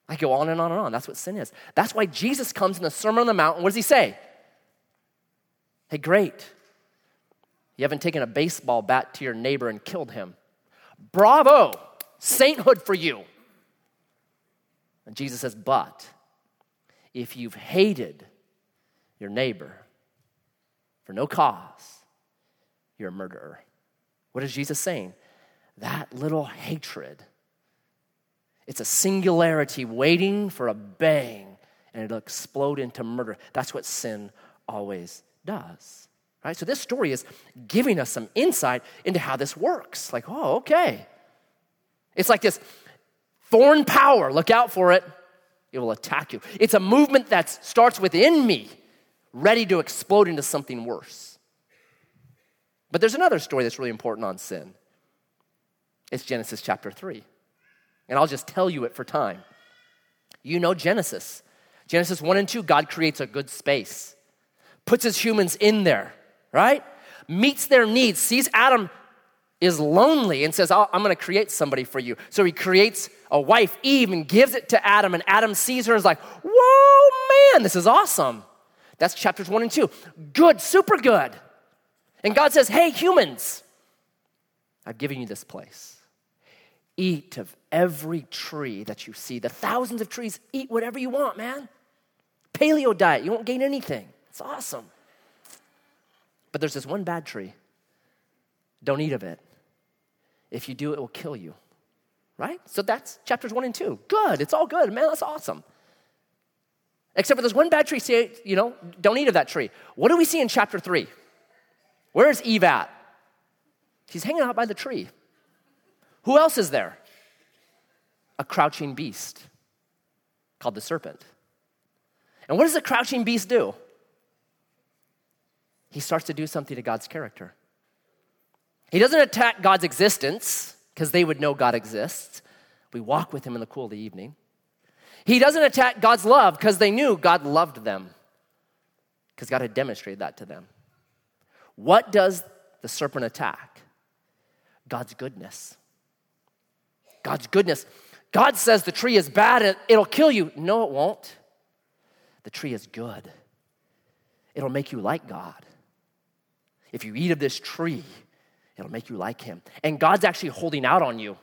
I 0.07 0.15
go 0.15 0.33
on 0.33 0.49
and 0.49 0.59
on 0.59 0.71
and 0.71 0.79
on. 0.79 0.91
That's 0.91 1.07
what 1.07 1.17
sin 1.17 1.37
is. 1.37 1.51
That's 1.73 1.95
why 1.95 2.05
Jesus 2.05 2.51
comes 2.51 2.77
in 2.77 2.83
the 2.83 2.91
Sermon 2.91 3.21
on 3.21 3.27
the 3.27 3.33
Mount. 3.33 3.59
what 3.59 3.69
does 3.69 3.75
he 3.75 3.81
say? 3.81 4.17
Hey, 5.89 5.97
great. 5.97 6.51
You 7.77 7.83
haven't 7.83 8.01
taken 8.01 8.21
a 8.21 8.27
baseball 8.27 8.81
bat 8.81 9.13
to 9.15 9.23
your 9.23 9.33
neighbor 9.33 9.69
and 9.69 9.83
killed 9.83 10.11
him. 10.11 10.35
Bravo. 11.11 11.73
Sainthood 12.19 12.81
for 12.81 12.93
you. 12.93 13.23
And 15.05 15.15
Jesus 15.15 15.39
says, 15.39 15.55
but 15.55 16.07
if 17.13 17.35
you've 17.35 17.55
hated 17.55 18.25
your 19.19 19.29
neighbor 19.29 19.80
for 21.11 21.15
no 21.15 21.27
cause, 21.27 22.05
you're 22.97 23.09
a 23.09 23.11
murderer. 23.11 23.59
What 24.31 24.45
is 24.45 24.53
Jesus 24.53 24.79
saying? 24.79 25.13
That 25.79 26.13
little 26.13 26.45
hatred, 26.45 27.21
it's 28.65 28.79
a 28.79 28.85
singularity 28.85 29.83
waiting 29.83 30.49
for 30.49 30.69
a 30.69 30.73
bang, 30.73 31.57
and 31.93 32.05
it'll 32.05 32.17
explode 32.17 32.79
into 32.79 33.03
murder. 33.03 33.37
That's 33.51 33.73
what 33.73 33.83
sin 33.83 34.31
always 34.69 35.21
does. 35.43 36.07
Right? 36.45 36.55
So 36.55 36.65
this 36.65 36.79
story 36.79 37.11
is 37.11 37.25
giving 37.67 37.99
us 37.99 38.09
some 38.09 38.29
insight 38.33 38.81
into 39.03 39.19
how 39.19 39.35
this 39.35 39.57
works. 39.57 40.13
Like, 40.13 40.29
oh, 40.29 40.55
okay. 40.57 41.07
It's 42.15 42.29
like 42.29 42.39
this 42.39 42.57
foreign 43.41 43.83
power, 43.83 44.31
look 44.31 44.49
out 44.49 44.71
for 44.71 44.93
it. 44.93 45.03
It 45.73 45.79
will 45.79 45.91
attack 45.91 46.31
you. 46.31 46.39
It's 46.57 46.73
a 46.73 46.79
movement 46.79 47.27
that 47.31 47.49
starts 47.49 47.99
within 47.99 48.47
me, 48.47 48.69
ready 49.33 49.65
to 49.65 49.79
explode 49.79 50.27
into 50.27 50.43
something 50.43 50.85
worse. 50.85 51.37
But 52.91 53.01
there's 53.01 53.15
another 53.15 53.39
story 53.39 53.63
that's 53.63 53.79
really 53.79 53.89
important 53.89 54.25
on 54.25 54.37
sin. 54.37 54.73
It's 56.11 56.23
Genesis 56.23 56.61
chapter 56.61 56.91
3. 56.91 57.23
And 58.09 58.19
I'll 58.19 58.27
just 58.27 58.47
tell 58.47 58.69
you 58.69 58.83
it 58.83 58.93
for 58.93 59.05
time. 59.05 59.43
You 60.43 60.59
know 60.59 60.73
Genesis. 60.73 61.43
Genesis 61.87 62.21
1 62.21 62.37
and 62.37 62.47
2, 62.47 62.63
God 62.63 62.89
creates 62.89 63.19
a 63.19 63.25
good 63.25 63.49
space, 63.49 64.15
puts 64.85 65.03
his 65.03 65.17
humans 65.17 65.55
in 65.55 65.83
there, 65.83 66.13
right? 66.51 66.83
Meets 67.27 67.67
their 67.67 67.85
needs, 67.85 68.19
sees 68.19 68.49
Adam 68.53 68.89
is 69.61 69.79
lonely 69.79 70.43
and 70.43 70.53
says, 70.53 70.71
oh, 70.71 70.87
I'm 70.91 71.03
gonna 71.03 71.15
create 71.15 71.51
somebody 71.51 71.83
for 71.83 71.99
you. 71.99 72.17
So 72.29 72.43
he 72.43 72.51
creates 72.51 73.09
a 73.29 73.39
wife, 73.39 73.77
Eve, 73.83 74.11
and 74.11 74.27
gives 74.27 74.55
it 74.55 74.69
to 74.69 74.85
Adam. 74.85 75.13
And 75.13 75.23
Adam 75.27 75.53
sees 75.53 75.85
her 75.85 75.93
and 75.93 75.99
is 75.99 76.05
like, 76.05 76.19
Whoa, 76.43 77.09
man, 77.53 77.63
this 77.63 77.75
is 77.75 77.87
awesome. 77.87 78.43
That's 79.01 79.15
chapters 79.15 79.49
one 79.49 79.63
and 79.63 79.71
two. 79.71 79.89
Good, 80.31 80.61
super 80.61 80.95
good. 80.95 81.31
And 82.23 82.35
God 82.35 82.53
says, 82.53 82.67
Hey, 82.67 82.91
humans, 82.91 83.63
I've 84.85 84.99
given 84.99 85.19
you 85.19 85.25
this 85.25 85.43
place. 85.43 85.97
Eat 86.97 87.39
of 87.39 87.55
every 87.71 88.27
tree 88.29 88.83
that 88.83 89.07
you 89.07 89.13
see. 89.13 89.39
The 89.39 89.49
thousands 89.49 90.01
of 90.01 90.09
trees, 90.09 90.39
eat 90.53 90.69
whatever 90.69 90.99
you 90.99 91.09
want, 91.09 91.35
man. 91.35 91.67
Paleo 92.53 92.95
diet, 92.95 93.25
you 93.25 93.31
won't 93.31 93.45
gain 93.45 93.63
anything. 93.63 94.07
It's 94.29 94.39
awesome. 94.39 94.85
But 96.51 96.61
there's 96.61 96.75
this 96.75 96.85
one 96.85 97.03
bad 97.03 97.25
tree. 97.25 97.55
Don't 98.83 99.01
eat 99.01 99.13
of 99.13 99.23
it. 99.23 99.39
If 100.51 100.69
you 100.69 100.75
do, 100.75 100.93
it 100.93 100.99
will 100.99 101.07
kill 101.07 101.35
you. 101.35 101.55
Right? 102.37 102.61
So 102.67 102.83
that's 102.83 103.17
chapters 103.25 103.51
one 103.51 103.63
and 103.63 103.73
two. 103.73 103.97
Good. 104.07 104.41
It's 104.41 104.53
all 104.53 104.67
good, 104.67 104.93
man. 104.93 105.07
That's 105.07 105.23
awesome. 105.23 105.63
Except 107.15 107.37
for 107.37 107.41
this 107.41 107.53
one 107.53 107.69
bad 107.69 107.87
tree, 107.87 107.99
say, 107.99 108.31
you 108.45 108.55
know, 108.55 108.73
don't 108.99 109.17
eat 109.17 109.27
of 109.27 109.33
that 109.33 109.47
tree. 109.47 109.69
What 109.95 110.09
do 110.09 110.17
we 110.17 110.25
see 110.25 110.39
in 110.39 110.47
chapter 110.47 110.79
three? 110.79 111.07
Where's 112.13 112.41
Eve 112.43 112.63
at? 112.63 112.89
She's 114.09 114.23
hanging 114.23 114.41
out 114.41 114.55
by 114.55 114.65
the 114.65 114.73
tree. 114.73 115.09
Who 116.23 116.37
else 116.37 116.57
is 116.57 116.69
there? 116.69 116.97
A 118.39 118.43
crouching 118.43 118.95
beast 118.95 119.47
called 120.59 120.75
the 120.75 120.81
serpent. 120.81 121.25
And 122.47 122.57
what 122.57 122.65
does 122.65 122.73
the 122.73 122.81
crouching 122.81 123.23
beast 123.23 123.49
do? 123.49 123.73
He 125.89 125.99
starts 125.99 126.25
to 126.25 126.33
do 126.33 126.47
something 126.47 126.75
to 126.75 126.81
God's 126.81 127.07
character. 127.07 127.53
He 128.91 128.99
doesn't 128.99 129.19
attack 129.19 129.61
God's 129.61 129.83
existence 129.83 130.75
because 130.93 131.11
they 131.11 131.23
would 131.23 131.39
know 131.39 131.53
God 131.53 131.75
exists. 131.75 132.41
We 132.93 132.99
walk 132.99 133.31
with 133.31 133.45
him 133.45 133.55
in 133.55 133.59
the 133.59 133.65
cool 133.65 133.85
of 133.85 133.91
the 133.91 133.97
evening. 133.97 134.35
He 135.25 135.39
doesn't 135.39 135.63
attack 135.63 136.01
God's 136.01 136.25
love 136.25 136.57
because 136.57 136.77
they 136.77 136.91
knew 136.91 137.17
God 137.17 137.45
loved 137.45 137.83
them, 137.83 138.09
because 139.35 139.49
God 139.49 139.61
had 139.61 139.73
demonstrated 139.73 140.19
that 140.19 140.37
to 140.37 140.45
them. 140.45 140.67
What 141.75 142.11
does 142.11 142.43
the 142.81 142.87
serpent 142.87 143.25
attack? 143.25 143.81
God's 144.87 145.13
goodness. 145.13 145.77
God's 147.23 147.47
goodness. 147.47 147.85
God 148.31 148.57
says 148.57 148.83
the 148.83 148.91
tree 148.91 149.15
is 149.15 149.29
bad 149.29 149.61
and 149.61 149.77
it'll 149.87 150.05
kill 150.05 150.31
you. 150.31 150.51
No, 150.55 150.83
it 150.83 150.91
won't. 150.91 151.35
The 152.43 152.49
tree 152.49 152.73
is 152.73 152.87
good, 152.87 153.31
it'll 154.55 154.69
make 154.69 154.91
you 154.91 154.99
like 154.99 155.27
God. 155.27 155.65
If 156.91 157.05
you 157.05 157.15
eat 157.15 157.31
of 157.31 157.39
this 157.39 157.59
tree, 157.59 158.03
it'll 158.77 158.91
make 158.91 159.09
you 159.09 159.15
like 159.15 159.39
Him. 159.39 159.61
And 159.83 159.99
God's 159.99 160.25
actually 160.25 160.49
holding 160.49 160.85
out 160.85 161.01
on 161.01 161.19
you. 161.19 161.37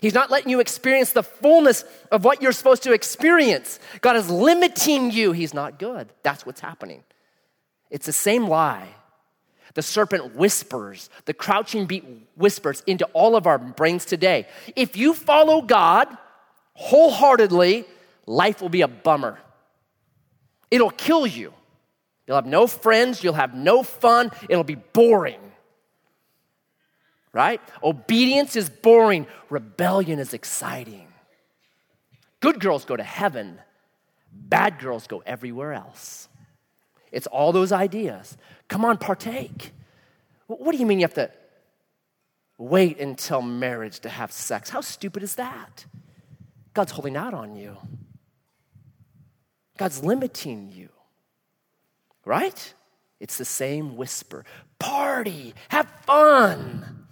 He's 0.00 0.14
not 0.14 0.30
letting 0.30 0.50
you 0.50 0.60
experience 0.60 1.12
the 1.12 1.22
fullness 1.22 1.84
of 2.10 2.24
what 2.24 2.42
you're 2.42 2.52
supposed 2.52 2.82
to 2.84 2.92
experience. 2.92 3.78
God 4.00 4.16
is 4.16 4.30
limiting 4.30 5.10
you. 5.10 5.32
He's 5.32 5.54
not 5.54 5.78
good. 5.78 6.08
That's 6.22 6.44
what's 6.44 6.60
happening. 6.60 7.04
It's 7.90 8.06
the 8.06 8.12
same 8.12 8.46
lie. 8.46 8.88
The 9.74 9.82
serpent 9.82 10.36
whispers, 10.36 11.10
the 11.24 11.34
crouching 11.34 11.86
beast 11.86 12.06
whispers 12.36 12.82
into 12.86 13.04
all 13.06 13.36
of 13.36 13.46
our 13.46 13.58
brains 13.58 14.04
today. 14.04 14.46
If 14.76 14.96
you 14.96 15.14
follow 15.14 15.62
God 15.62 16.08
wholeheartedly, 16.74 17.84
life 18.26 18.60
will 18.60 18.68
be 18.68 18.82
a 18.82 18.88
bummer. 18.88 19.38
It'll 20.70 20.90
kill 20.90 21.26
you. 21.26 21.52
You'll 22.26 22.36
have 22.36 22.46
no 22.46 22.66
friends, 22.66 23.22
you'll 23.22 23.34
have 23.34 23.54
no 23.54 23.82
fun, 23.82 24.30
it'll 24.48 24.64
be 24.64 24.76
boring 24.76 25.40
right? 27.34 27.60
Obedience 27.82 28.56
is 28.56 28.70
boring, 28.70 29.26
rebellion 29.50 30.18
is 30.18 30.32
exciting. 30.32 31.06
Good 32.40 32.60
girls 32.60 32.86
go 32.86 32.96
to 32.96 33.02
heaven, 33.02 33.60
bad 34.32 34.78
girls 34.78 35.06
go 35.06 35.22
everywhere 35.26 35.74
else. 35.74 36.28
It's 37.12 37.26
all 37.26 37.52
those 37.52 37.72
ideas. 37.72 38.38
Come 38.68 38.84
on, 38.84 38.96
partake. 38.96 39.72
What 40.46 40.72
do 40.72 40.78
you 40.78 40.86
mean 40.86 41.00
you 41.00 41.04
have 41.04 41.14
to 41.14 41.30
wait 42.56 43.00
until 43.00 43.42
marriage 43.42 44.00
to 44.00 44.08
have 44.08 44.30
sex? 44.30 44.70
How 44.70 44.80
stupid 44.80 45.22
is 45.22 45.34
that? 45.34 45.86
God's 46.72 46.92
holding 46.92 47.16
out 47.16 47.34
on 47.34 47.56
you, 47.56 47.76
God's 49.76 50.02
limiting 50.02 50.70
you, 50.72 50.88
right? 52.24 52.74
It's 53.20 53.38
the 53.38 53.44
same 53.44 53.96
whisper 53.96 54.44
party, 54.78 55.54
have 55.68 55.88
fun. 56.04 57.03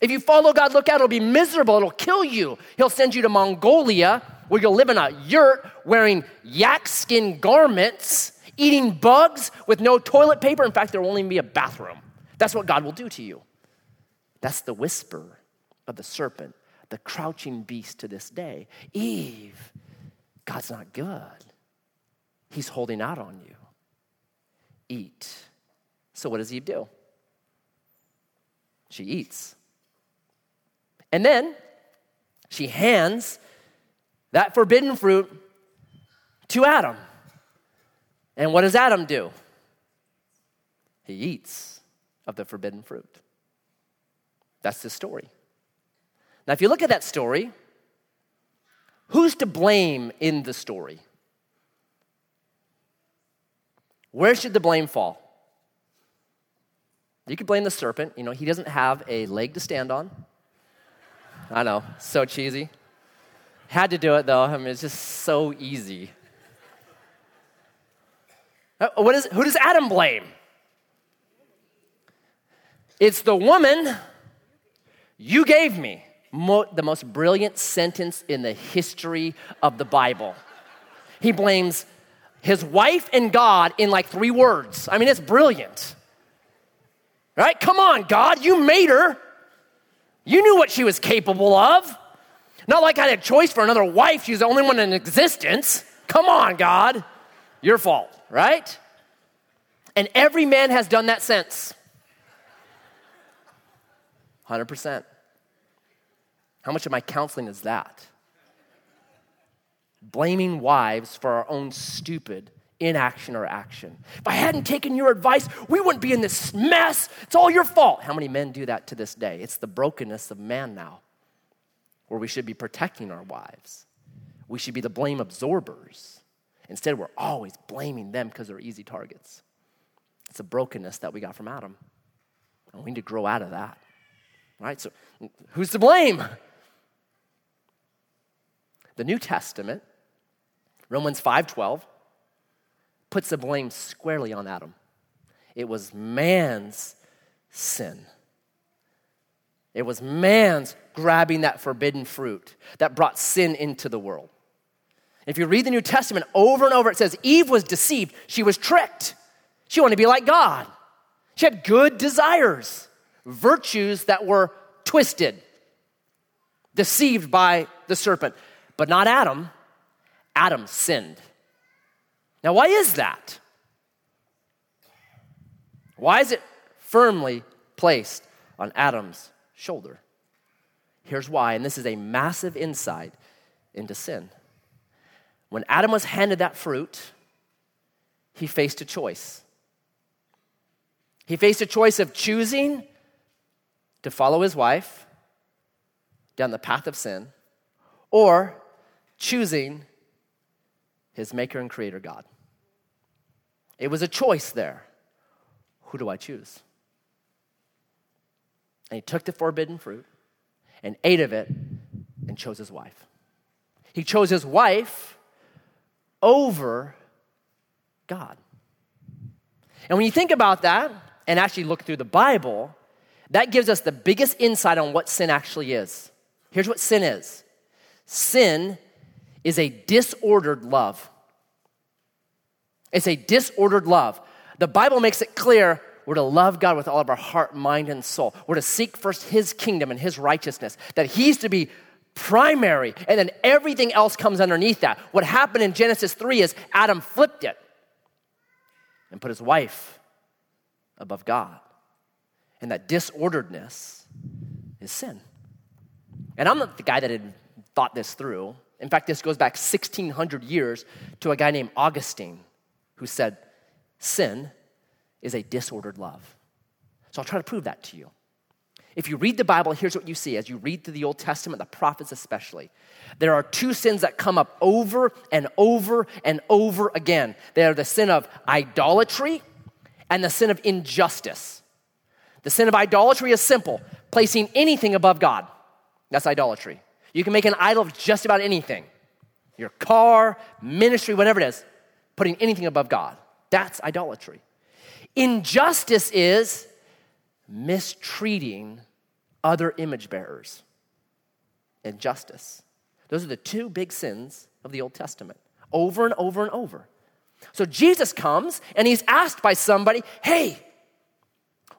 If 0.00 0.10
you 0.10 0.20
follow 0.20 0.52
God, 0.52 0.74
look 0.74 0.88
out, 0.88 0.96
it'll 0.96 1.08
be 1.08 1.20
miserable, 1.20 1.76
it'll 1.76 1.90
kill 1.90 2.24
you. 2.24 2.58
He'll 2.76 2.90
send 2.90 3.14
you 3.14 3.22
to 3.22 3.28
Mongolia 3.28 4.22
where 4.48 4.60
you'll 4.60 4.74
live 4.74 4.90
in 4.90 4.96
a 4.96 5.10
yurt 5.26 5.66
wearing 5.84 6.24
yak 6.44 6.88
skin 6.88 7.38
garments, 7.38 8.32
eating 8.56 8.92
bugs 8.92 9.50
with 9.66 9.80
no 9.80 9.98
toilet 9.98 10.40
paper. 10.40 10.64
In 10.64 10.72
fact, 10.72 10.92
there 10.92 11.00
will 11.00 11.08
only 11.08 11.22
be 11.22 11.38
a 11.38 11.42
bathroom. 11.42 11.98
That's 12.38 12.54
what 12.54 12.66
God 12.66 12.84
will 12.84 12.92
do 12.92 13.08
to 13.08 13.22
you. 13.22 13.42
That's 14.40 14.60
the 14.62 14.74
whisper 14.74 15.38
of 15.86 15.96
the 15.96 16.02
serpent, 16.02 16.54
the 16.90 16.98
crouching 16.98 17.62
beast 17.62 17.98
to 18.00 18.08
this 18.08 18.30
day. 18.30 18.68
Eve, 18.92 19.72
God's 20.44 20.70
not 20.70 20.92
good. 20.92 21.44
He's 22.50 22.68
holding 22.68 23.00
out 23.00 23.18
on 23.18 23.40
you. 23.44 23.54
Eat. 24.88 25.28
So, 26.14 26.30
what 26.30 26.38
does 26.38 26.52
Eve 26.52 26.64
do? 26.64 26.88
She 28.90 29.04
eats. 29.04 29.54
And 31.12 31.24
then 31.24 31.54
she 32.48 32.66
hands 32.66 33.38
that 34.32 34.54
forbidden 34.54 34.96
fruit 34.96 35.30
to 36.48 36.64
Adam. 36.64 36.96
And 38.36 38.52
what 38.52 38.62
does 38.62 38.74
Adam 38.74 39.04
do? 39.04 39.30
He 41.04 41.14
eats 41.14 41.80
of 42.26 42.36
the 42.36 42.44
forbidden 42.44 42.82
fruit. 42.82 43.20
That's 44.62 44.82
the 44.82 44.90
story. 44.90 45.28
Now, 46.46 46.52
if 46.52 46.62
you 46.62 46.68
look 46.68 46.82
at 46.82 46.88
that 46.90 47.04
story, 47.04 47.50
who's 49.08 49.34
to 49.36 49.46
blame 49.46 50.12
in 50.20 50.42
the 50.42 50.52
story? 50.52 51.00
Where 54.10 54.34
should 54.34 54.52
the 54.52 54.60
blame 54.60 54.86
fall? 54.86 55.22
You 57.26 57.36
could 57.36 57.46
blame 57.46 57.64
the 57.64 57.70
serpent. 57.70 58.14
You 58.16 58.24
know, 58.24 58.30
he 58.30 58.44
doesn't 58.44 58.68
have 58.68 59.02
a 59.06 59.26
leg 59.26 59.54
to 59.54 59.60
stand 59.60 59.92
on. 59.92 60.10
I 61.50 61.62
know, 61.62 61.82
so 61.98 62.24
cheesy. 62.24 62.68
Had 63.68 63.90
to 63.90 63.98
do 63.98 64.14
it 64.14 64.26
though. 64.26 64.42
I 64.42 64.56
mean, 64.56 64.68
it's 64.68 64.80
just 64.80 64.98
so 64.98 65.54
easy. 65.58 66.10
Uh, 68.80 68.88
what 68.96 69.14
is, 69.14 69.26
who 69.26 69.44
does 69.44 69.56
Adam 69.56 69.88
blame? 69.88 70.24
It's 73.00 73.22
the 73.22 73.36
woman 73.36 73.96
you 75.16 75.44
gave 75.44 75.78
me. 75.78 76.04
Mo- 76.30 76.66
the 76.72 76.82
most 76.82 77.10
brilliant 77.10 77.56
sentence 77.58 78.22
in 78.28 78.42
the 78.42 78.52
history 78.52 79.34
of 79.62 79.78
the 79.78 79.84
Bible. 79.84 80.34
He 81.20 81.32
blames 81.32 81.86
his 82.40 82.64
wife 82.64 83.08
and 83.12 83.32
God 83.32 83.72
in 83.78 83.90
like 83.90 84.06
three 84.06 84.30
words. 84.30 84.88
I 84.90 84.98
mean, 84.98 85.08
it's 85.08 85.20
brilliant. 85.20 85.94
Right? 87.34 87.58
Come 87.58 87.78
on, 87.78 88.02
God, 88.02 88.44
you 88.44 88.62
made 88.62 88.88
her. 88.90 89.16
You 90.28 90.42
knew 90.42 90.56
what 90.56 90.70
she 90.70 90.84
was 90.84 90.98
capable 90.98 91.54
of. 91.54 91.96
Not 92.66 92.82
like 92.82 92.98
I 92.98 93.06
had 93.06 93.18
a 93.18 93.22
choice 93.22 93.50
for 93.50 93.64
another 93.64 93.82
wife. 93.82 94.24
She's 94.24 94.40
the 94.40 94.44
only 94.44 94.62
one 94.62 94.78
in 94.78 94.92
existence. 94.92 95.86
Come 96.06 96.26
on, 96.26 96.56
God. 96.56 97.02
Your 97.62 97.78
fault, 97.78 98.14
right? 98.28 98.78
And 99.96 100.06
every 100.14 100.44
man 100.44 100.68
has 100.70 100.86
done 100.86 101.06
that 101.06 101.22
since. 101.22 101.72
100%. 104.50 105.02
How 106.60 106.72
much 106.72 106.84
of 106.84 106.92
my 106.92 107.00
counseling 107.00 107.46
is 107.46 107.62
that? 107.62 108.06
Blaming 110.02 110.60
wives 110.60 111.16
for 111.16 111.30
our 111.30 111.48
own 111.48 111.72
stupid 111.72 112.50
inaction 112.80 113.34
or 113.34 113.44
action. 113.44 113.96
If 114.18 114.26
I 114.26 114.32
hadn't 114.32 114.64
taken 114.64 114.94
your 114.94 115.10
advice, 115.10 115.48
we 115.68 115.80
wouldn't 115.80 116.02
be 116.02 116.12
in 116.12 116.20
this 116.20 116.54
mess. 116.54 117.08
It's 117.22 117.34
all 117.34 117.50
your 117.50 117.64
fault. 117.64 118.02
How 118.02 118.14
many 118.14 118.28
men 118.28 118.52
do 118.52 118.66
that 118.66 118.86
to 118.88 118.94
this 118.94 119.14
day? 119.14 119.40
It's 119.40 119.56
the 119.56 119.66
brokenness 119.66 120.30
of 120.30 120.38
man 120.38 120.74
now, 120.74 121.00
where 122.06 122.20
we 122.20 122.28
should 122.28 122.46
be 122.46 122.54
protecting 122.54 123.10
our 123.10 123.22
wives. 123.22 123.86
We 124.46 124.58
should 124.58 124.74
be 124.74 124.80
the 124.80 124.90
blame 124.90 125.20
absorbers. 125.20 126.20
Instead, 126.68 126.98
we're 126.98 127.08
always 127.16 127.52
blaming 127.66 128.12
them 128.12 128.28
because 128.28 128.48
they're 128.48 128.60
easy 128.60 128.84
targets. 128.84 129.42
It's 130.30 130.40
a 130.40 130.44
brokenness 130.44 130.98
that 130.98 131.12
we 131.12 131.20
got 131.20 131.34
from 131.34 131.48
Adam. 131.48 131.76
And 132.72 132.84
we 132.84 132.90
need 132.90 132.96
to 132.96 133.02
grow 133.02 133.26
out 133.26 133.42
of 133.42 133.50
that. 133.50 133.78
Right? 134.60 134.80
So, 134.80 134.90
who's 135.50 135.70
to 135.70 135.78
blame? 135.78 136.22
The 138.96 139.04
New 139.04 139.18
Testament, 139.18 139.82
Romans 140.88 141.20
5:12 141.20 141.82
puts 143.10 143.30
the 143.30 143.38
blame 143.38 143.70
squarely 143.70 144.32
on 144.32 144.46
Adam. 144.46 144.74
It 145.54 145.68
was 145.68 145.92
man's 145.92 146.96
sin. 147.50 148.06
It 149.74 149.82
was 149.82 150.02
man's 150.02 150.76
grabbing 150.94 151.42
that 151.42 151.60
forbidden 151.60 152.04
fruit 152.04 152.56
that 152.78 152.94
brought 152.94 153.18
sin 153.18 153.54
into 153.54 153.88
the 153.88 153.98
world. 153.98 154.28
If 155.26 155.38
you 155.38 155.46
read 155.46 155.66
the 155.66 155.70
New 155.70 155.82
Testament 155.82 156.26
over 156.34 156.64
and 156.64 156.74
over, 156.74 156.90
it 156.90 156.96
says 156.96 157.16
Eve 157.22 157.50
was 157.50 157.62
deceived. 157.62 158.14
She 158.26 158.42
was 158.42 158.56
tricked. 158.56 159.14
She 159.68 159.80
wanted 159.80 159.96
to 159.96 160.02
be 160.02 160.06
like 160.06 160.24
God. 160.24 160.66
She 161.34 161.46
had 161.46 161.62
good 161.62 161.98
desires, 161.98 162.88
virtues 163.26 164.04
that 164.04 164.26
were 164.26 164.52
twisted, 164.84 165.40
deceived 166.74 167.30
by 167.30 167.66
the 167.86 167.94
serpent. 167.94 168.34
But 168.76 168.88
not 168.88 169.06
Adam. 169.06 169.50
Adam 170.34 170.66
sinned. 170.66 171.20
Now, 172.42 172.52
why 172.52 172.66
is 172.66 172.94
that? 172.94 173.40
Why 175.96 176.20
is 176.20 176.32
it 176.32 176.42
firmly 176.78 177.42
placed 177.76 178.22
on 178.58 178.72
Adam's 178.74 179.30
shoulder? 179.54 180.00
Here's 181.02 181.28
why, 181.28 181.54
and 181.54 181.64
this 181.64 181.78
is 181.78 181.86
a 181.86 181.96
massive 181.96 182.56
insight 182.56 183.14
into 183.74 183.94
sin. 183.94 184.30
When 185.48 185.64
Adam 185.68 185.90
was 185.90 186.04
handed 186.04 186.38
that 186.38 186.56
fruit, 186.56 187.12
he 188.34 188.46
faced 188.46 188.80
a 188.80 188.84
choice. 188.84 189.42
He 191.26 191.36
faced 191.36 191.60
a 191.60 191.66
choice 191.66 191.98
of 191.98 192.12
choosing 192.12 192.84
to 194.02 194.10
follow 194.10 194.42
his 194.42 194.54
wife 194.54 195.06
down 196.36 196.50
the 196.50 196.58
path 196.58 196.86
of 196.86 196.96
sin 196.96 197.28
or 198.10 198.62
choosing 199.18 199.84
his 201.18 201.34
maker 201.34 201.58
and 201.58 201.68
creator 201.68 201.98
God. 201.98 202.24
It 203.78 203.88
was 203.88 204.02
a 204.02 204.08
choice 204.08 204.50
there. 204.50 204.84
Who 205.86 205.98
do 205.98 206.08
I 206.08 206.16
choose? 206.16 206.60
And 208.90 208.96
he 208.96 209.02
took 209.02 209.24
the 209.24 209.32
forbidden 209.32 209.78
fruit 209.78 210.06
and 210.82 210.96
ate 211.04 211.20
of 211.20 211.32
it 211.32 211.48
and 212.26 212.38
chose 212.38 212.58
his 212.58 212.70
wife. 212.70 213.04
He 213.92 214.04
chose 214.04 214.30
his 214.30 214.46
wife 214.46 215.18
over 216.22 216.94
God. 218.06 218.38
And 219.88 219.98
when 219.98 220.06
you 220.06 220.12
think 220.12 220.30
about 220.30 220.62
that 220.62 220.92
and 221.26 221.38
actually 221.38 221.64
look 221.64 221.82
through 221.82 221.96
the 221.96 222.04
Bible, 222.04 222.74
that 223.30 223.50
gives 223.50 223.68
us 223.68 223.80
the 223.80 223.92
biggest 223.92 224.36
insight 224.38 224.78
on 224.78 224.92
what 224.92 225.08
sin 225.08 225.30
actually 225.30 225.72
is. 225.72 226.12
Here's 226.50 226.68
what 226.68 226.78
sin 226.80 227.02
is 227.02 227.44
sin 228.06 228.78
is 229.44 229.58
a 229.58 229.68
disordered 229.68 230.64
love. 230.64 231.10
It's 232.92 233.06
a 233.06 233.16
disordered 233.16 233.86
love. 233.86 234.20
The 234.58 234.68
Bible 234.68 235.00
makes 235.00 235.22
it 235.22 235.34
clear 235.34 235.80
we're 236.06 236.14
to 236.14 236.22
love 236.22 236.58
God 236.58 236.76
with 236.76 236.88
all 236.88 237.00
of 237.00 237.10
our 237.10 237.16
heart, 237.16 237.54
mind, 237.54 237.90
and 237.90 238.02
soul. 238.02 238.34
We're 238.46 238.54
to 238.54 238.62
seek 238.62 238.96
first 238.96 239.24
His 239.24 239.52
kingdom 239.52 239.90
and 239.90 240.00
His 240.00 240.18
righteousness, 240.18 240.78
that 240.94 241.04
He's 241.06 241.36
to 241.38 241.50
be 241.50 241.68
primary, 242.14 242.94
and 243.06 243.18
then 243.18 243.30
everything 243.44 243.92
else 243.92 244.16
comes 244.16 244.40
underneath 244.40 244.80
that. 244.80 244.98
What 245.12 245.24
happened 245.24 245.62
in 245.62 245.72
Genesis 245.72 246.14
3 246.14 246.40
is 246.40 246.54
Adam 246.72 247.00
flipped 247.00 247.44
it 247.44 247.56
and 249.10 249.20
put 249.20 249.28
his 249.28 249.40
wife 249.40 249.98
above 250.98 251.24
God. 251.24 251.58
And 252.60 252.70
that 252.72 252.88
disorderedness 252.88 254.04
is 254.80 254.90
sin. 254.90 255.20
And 256.36 256.48
I'm 256.48 256.58
not 256.58 256.76
the 256.76 256.82
guy 256.82 257.00
that 257.00 257.10
had 257.10 257.34
thought 257.74 257.94
this 257.94 258.14
through. 258.14 258.56
In 258.80 258.88
fact, 258.88 259.06
this 259.06 259.22
goes 259.22 259.36
back 259.36 259.54
1600 259.54 260.44
years 260.44 260.84
to 261.20 261.30
a 261.30 261.36
guy 261.36 261.50
named 261.50 261.70
Augustine 261.76 262.40
who 262.96 263.06
said, 263.06 263.36
Sin 263.98 264.50
is 265.22 265.34
a 265.34 265.42
disordered 265.42 265.98
love. 265.98 266.36
So 267.10 267.20
I'll 267.20 267.26
try 267.26 267.38
to 267.38 267.44
prove 267.44 267.64
that 267.64 267.82
to 267.84 267.96
you. 267.96 268.10
If 268.94 269.08
you 269.08 269.16
read 269.16 269.36
the 269.36 269.44
Bible, 269.44 269.72
here's 269.72 269.94
what 269.94 270.08
you 270.08 270.14
see 270.14 270.36
as 270.36 270.48
you 270.48 270.56
read 270.56 270.82
through 270.82 270.94
the 270.94 271.04
Old 271.04 271.18
Testament, 271.18 271.60
the 271.60 271.66
prophets 271.66 272.10
especially. 272.10 272.70
There 273.18 273.34
are 273.34 273.44
two 273.44 273.72
sins 273.72 274.00
that 274.00 274.18
come 274.18 274.38
up 274.38 274.56
over 274.60 275.12
and 275.30 275.46
over 275.56 276.06
and 276.24 276.40
over 276.48 276.90
again. 276.94 277.36
They 277.54 277.64
are 277.64 277.74
the 277.74 277.84
sin 277.84 278.10
of 278.10 278.28
idolatry 278.48 279.42
and 280.10 280.24
the 280.24 280.30
sin 280.30 280.50
of 280.50 280.60
injustice. 280.64 281.62
The 282.42 282.50
sin 282.50 282.66
of 282.66 282.74
idolatry 282.74 283.30
is 283.30 283.40
simple 283.40 283.80
placing 284.10 284.48
anything 284.54 284.94
above 284.94 285.20
God. 285.20 285.46
That's 286.10 286.26
idolatry. 286.26 286.80
You 287.12 287.24
can 287.24 287.32
make 287.32 287.44
an 287.44 287.54
idol 287.58 287.82
of 287.82 287.96
just 287.96 288.24
about 288.24 288.40
anything 288.40 288.84
your 289.56 289.70
car, 289.70 290.38
ministry, 290.62 291.14
whatever 291.14 291.40
it 291.40 291.48
is, 291.48 291.64
putting 292.14 292.36
anything 292.36 292.66
above 292.66 292.88
God. 292.88 293.16
That's 293.50 293.80
idolatry. 293.80 294.40
Injustice 295.16 296.12
is 296.12 296.68
mistreating 297.48 298.80
other 299.42 299.74
image 299.78 300.10
bearers 300.10 300.62
Injustice. 301.84 302.62
Those 303.08 303.24
are 303.24 303.28
the 303.28 303.36
two 303.36 303.70
big 303.70 303.92
sins 303.92 304.48
of 304.64 304.72
the 304.72 304.80
Old 304.80 304.94
Testament, 304.94 305.38
over 305.72 306.04
and 306.04 306.14
over 306.18 306.42
and 306.42 306.50
over. 306.50 306.86
So 307.52 307.64
Jesus 307.64 308.12
comes 308.12 308.60
and 308.76 308.86
he's 308.86 309.02
asked 309.06 309.42
by 309.42 309.54
somebody, 309.54 310.02
Hey, 310.22 310.58